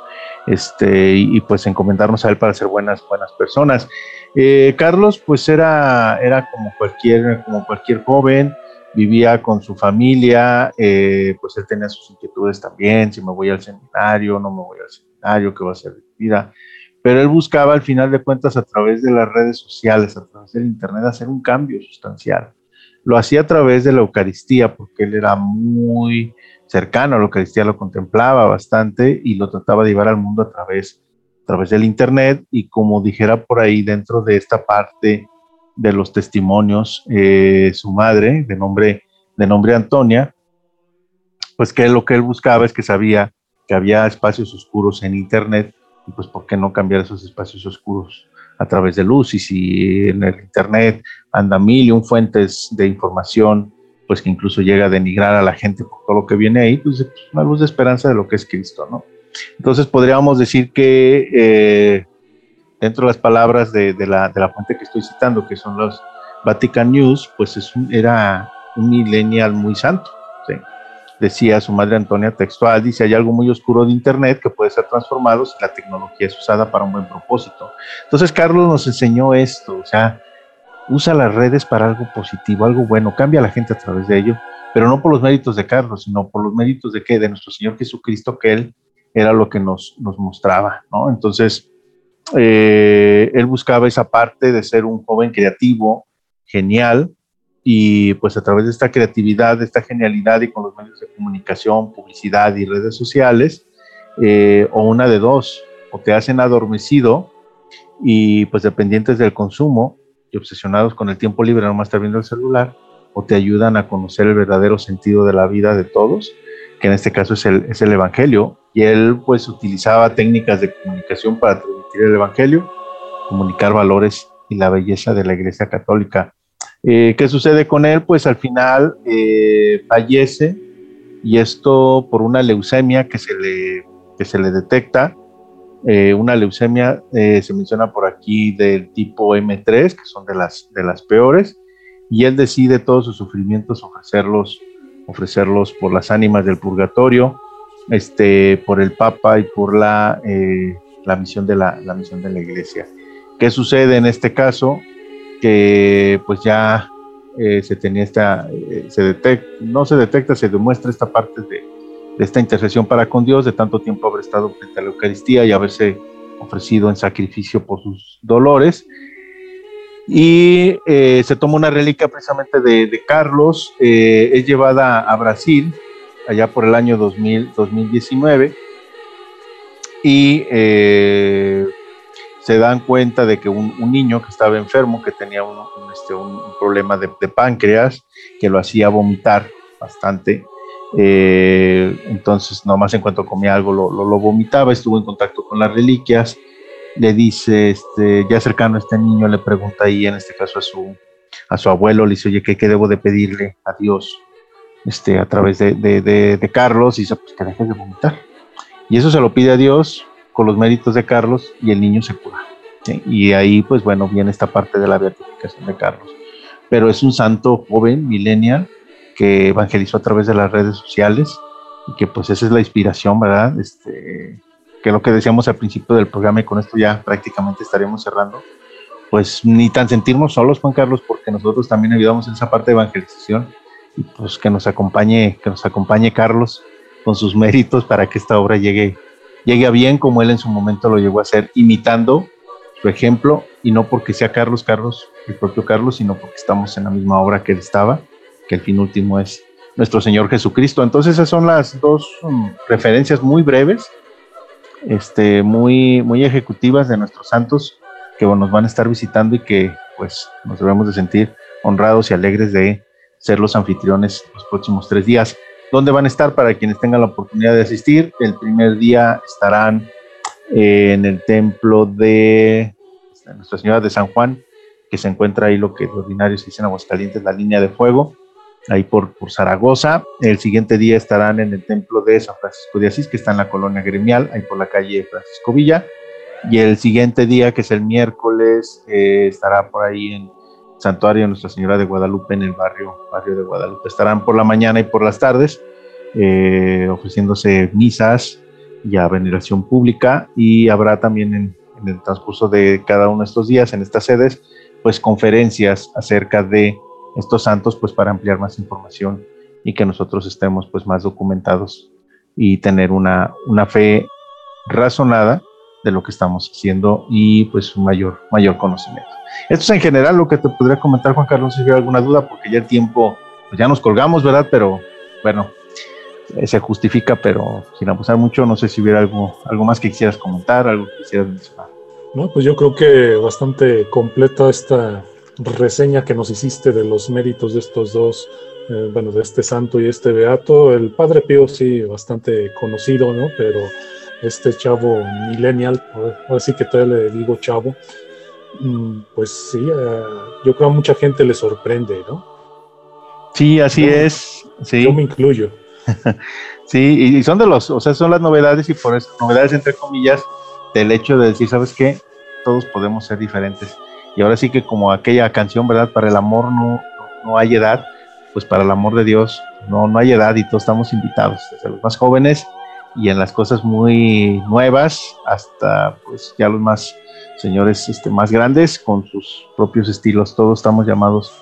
[0.46, 3.88] Este, y, pues encomendarnos a Él para ser buenas, buenas personas.
[4.36, 8.54] Eh, Carlos, pues era, era como, cualquier, como cualquier joven,
[8.94, 13.60] vivía con su familia, eh, pues él tenía sus inquietudes también, si me voy al
[13.60, 16.52] seminario, no me voy al seminario, qué va a ser de vida.
[17.02, 20.52] Pero él buscaba al final de cuentas a través de las redes sociales, a través
[20.52, 22.52] del Internet, hacer un cambio sustancial
[23.04, 26.34] lo hacía a través de la Eucaristía, porque él era muy
[26.66, 30.50] cercano a la Eucaristía, lo contemplaba bastante y lo trataba de llevar al mundo a
[30.50, 31.02] través,
[31.42, 32.44] a través del Internet.
[32.50, 35.28] Y como dijera por ahí dentro de esta parte
[35.76, 39.02] de los testimonios, eh, su madre, de nombre,
[39.36, 40.34] de nombre Antonia,
[41.56, 43.32] pues que lo que él buscaba es que sabía
[43.66, 45.74] que había espacios oscuros en Internet
[46.06, 48.28] y pues por qué no cambiar esos espacios oscuros
[48.58, 52.86] a través de luz y si en el Internet anda mil y un fuentes de
[52.86, 53.72] información,
[54.06, 56.76] pues que incluso llega a denigrar a la gente por todo lo que viene ahí,
[56.76, 59.04] pues es una luz de esperanza de lo que es Cristo, ¿no?
[59.58, 62.06] Entonces podríamos decir que eh,
[62.80, 66.00] dentro de las palabras de, la, de, la, fuente que estoy citando, que son los
[66.44, 70.10] Vatican News, pues es era un millennial muy santo.
[71.22, 74.88] Decía su madre Antonia textual, dice, hay algo muy oscuro de Internet que puede ser
[74.88, 77.70] transformado si la tecnología es usada para un buen propósito.
[78.02, 80.20] Entonces Carlos nos enseñó esto, o sea,
[80.88, 84.18] usa las redes para algo positivo, algo bueno, cambia a la gente a través de
[84.18, 84.36] ello,
[84.74, 87.52] pero no por los méritos de Carlos, sino por los méritos de qué, de nuestro
[87.52, 88.74] Señor Jesucristo, que Él
[89.14, 91.08] era lo que nos, nos mostraba, ¿no?
[91.08, 91.70] Entonces,
[92.36, 96.08] eh, Él buscaba esa parte de ser un joven creativo,
[96.46, 97.12] genial,
[97.64, 101.06] y pues a través de esta creatividad, de esta genialidad y con los medios de
[101.14, 103.66] comunicación, publicidad y redes sociales,
[104.20, 107.30] eh, o una de dos, o te hacen adormecido
[108.02, 109.98] y pues dependientes del consumo
[110.30, 112.76] y obsesionados con el tiempo libre, nomás estar viendo el celular,
[113.12, 116.32] o te ayudan a conocer el verdadero sentido de la vida de todos,
[116.80, 120.74] que en este caso es el, es el Evangelio, y él pues utilizaba técnicas de
[120.82, 122.70] comunicación para transmitir el Evangelio,
[123.28, 126.34] comunicar valores y la belleza de la Iglesia Católica
[126.84, 128.02] eh, ¿Qué sucede con él?
[128.02, 130.56] Pues al final eh, fallece
[131.22, 133.84] y esto por una leucemia que se le,
[134.18, 135.16] que se le detecta.
[135.86, 140.84] Eh, una leucemia se menciona por aquí del tipo M3, que son de las, de
[140.84, 141.58] las peores,
[142.10, 144.60] y él decide todos sus sufrimientos ofrecerlos,
[145.06, 147.36] ofrecerlos por las ánimas del purgatorio,
[147.90, 150.20] este, por el Papa y por la,
[151.04, 152.86] la, misión de la, la misión de la Iglesia.
[153.40, 154.80] ¿Qué sucede en este caso?
[155.42, 156.88] Que pues ya
[157.36, 161.64] eh, se tenía esta, eh, se detecta, no se detecta, se demuestra esta parte de,
[162.20, 165.50] esta intercesión para con Dios, de tanto tiempo haber estado frente a la Eucaristía y
[165.50, 165.98] haberse
[166.38, 168.86] ofrecido en sacrificio por sus dolores.
[170.06, 175.74] Y eh, se toma una reliquia precisamente de, de Carlos, es llevada a Brasil,
[176.28, 178.54] allá por el año 2000, 2019,
[180.04, 180.44] y
[182.44, 185.58] se dan cuenta de que un, niño que estaba enfermo, que tenía un,
[185.92, 186.14] este,
[186.58, 188.04] problema de, páncreas,
[188.40, 189.48] que lo hacía vomitar
[189.80, 190.44] bastante,
[190.98, 195.72] eh, entonces nomás en cuanto comía algo lo, lo, vomitaba, estuvo en contacto con las
[195.72, 196.36] reliquias,
[196.96, 200.62] le dice, este, ya cercano a este niño, le pregunta ahí, en este caso a
[200.62, 200.96] su,
[201.48, 204.18] a su abuelo, le dice, oye, ¿qué, debo de pedirle a Dios
[204.84, 206.98] este, a través de, de Carlos?
[206.98, 208.18] Y dice, pues que deje de vomitar.
[208.90, 212.02] Y eso se lo pide a Dios, con los méritos de Carlos y el niño
[212.02, 212.38] se cura.
[213.06, 216.08] Y ahí, pues bueno, viene esta parte de la beatificación de Carlos.
[216.68, 218.68] Pero es un santo joven, millennial,
[219.16, 221.38] que evangelizó a través de las redes sociales
[221.86, 223.58] y que pues esa es la inspiración, ¿verdad?
[223.60, 224.40] Este,
[224.82, 228.42] que lo que decíamos al principio del programa y con esto ya prácticamente estaremos cerrando,
[229.10, 232.72] pues ni tan sentirnos solos, Juan Carlos, porque nosotros también ayudamos en esa parte de
[232.72, 233.48] evangelización
[233.96, 236.62] y pues que nos acompañe, que nos acompañe Carlos
[237.04, 238.96] con sus méritos para que esta obra llegue
[239.44, 242.28] llegue a bien como él en su momento lo llegó a hacer, imitando
[242.80, 246.84] su ejemplo y no porque sea Carlos Carlos, el propio Carlos, sino porque estamos en
[246.84, 248.00] la misma obra que él estaba,
[248.48, 249.42] que el fin último es
[249.76, 250.82] nuestro Señor Jesucristo.
[250.82, 253.86] Entonces esas son las dos um, referencias muy breves,
[254.86, 257.78] este, muy, muy ejecutivas de nuestros santos
[258.18, 262.14] que nos van a estar visitando y que pues nos debemos de sentir honrados y
[262.14, 262.84] alegres de
[263.18, 265.36] ser los anfitriones los próximos tres días.
[265.72, 268.12] ¿Dónde van a estar para quienes tengan la oportunidad de asistir?
[268.20, 269.88] El primer día estarán
[270.50, 272.74] en el templo de
[273.34, 274.44] Nuestra Señora de San Juan,
[274.90, 278.14] que se encuentra ahí lo que los ordinarios dicen Aguascalientes, la línea de fuego.
[278.68, 280.04] ahí por, por Zaragoza.
[280.20, 283.38] El siguiente día estarán en el templo de San Francisco de Asís, que está en
[283.38, 285.86] la colonia gremial, ahí por la calle Francisco Villa.
[286.50, 290.30] Y el siguiente día, que es el miércoles, eh, estará por ahí en
[290.82, 293.88] Santuario Nuestra Señora de Guadalupe, en el barrio, barrio de Guadalupe.
[293.88, 295.62] Estarán por la mañana y por las tardes,
[296.14, 298.40] eh, ofreciéndose misas
[298.82, 300.28] y a veneración pública.
[300.34, 304.04] Y habrá también en, en el transcurso de cada uno de estos días, en estas
[304.04, 304.42] sedes,
[304.82, 306.76] pues conferencias acerca de
[307.16, 309.24] estos santos, pues para ampliar más información
[309.62, 311.92] y que nosotros estemos pues más documentados
[312.34, 314.08] y tener una, una fe
[314.66, 315.42] razonada
[315.84, 319.21] de lo que estamos haciendo y pues un mayor, mayor conocimiento.
[319.48, 322.28] Esto es en general lo que te podría comentar, Juan Carlos, si hubiera alguna duda,
[322.28, 323.16] porque ya el tiempo,
[323.48, 324.46] pues ya nos colgamos, ¿verdad?
[324.50, 324.80] Pero
[325.22, 325.50] bueno,
[326.36, 329.90] eh, se justifica, pero sin abusar mucho, no sé si hubiera algo, algo más que
[329.90, 331.66] quisieras comentar, algo que quisieras mencionar.
[332.14, 335.02] No, pues yo creo que bastante completa esta
[335.38, 338.28] reseña que nos hiciste de los méritos de estos dos,
[338.68, 340.74] eh, bueno, de este santo y este beato.
[340.74, 343.28] El Padre Pío sí, bastante conocido, ¿no?
[343.36, 343.60] Pero
[344.22, 345.82] este chavo millennial,
[346.28, 347.74] ahora sí que todavía le digo chavo,
[349.14, 350.02] pues sí, eh,
[350.44, 352.24] yo creo que a mucha gente le sorprende, ¿no?
[353.34, 354.46] Sí, así es.
[354.62, 354.82] Sí.
[354.82, 355.50] Yo me incluyo.
[356.66, 359.72] sí, y son de los, o sea, son las novedades y por eso, novedades entre
[359.72, 360.22] comillas,
[360.74, 361.98] del hecho de decir, ¿sabes qué?
[362.44, 363.76] Todos podemos ser diferentes.
[364.16, 365.90] Y ahora sí que como aquella canción, ¿verdad?
[365.92, 366.80] Para el amor no,
[367.24, 367.84] no hay edad,
[368.32, 371.70] pues para el amor de Dios no, no hay edad y todos estamos invitados, desde
[371.70, 372.46] los más jóvenes
[372.96, 376.94] y en las cosas muy nuevas hasta pues ya los más
[377.38, 380.36] señores este, más grandes con sus propios estilos.
[380.36, 381.32] Todos estamos llamados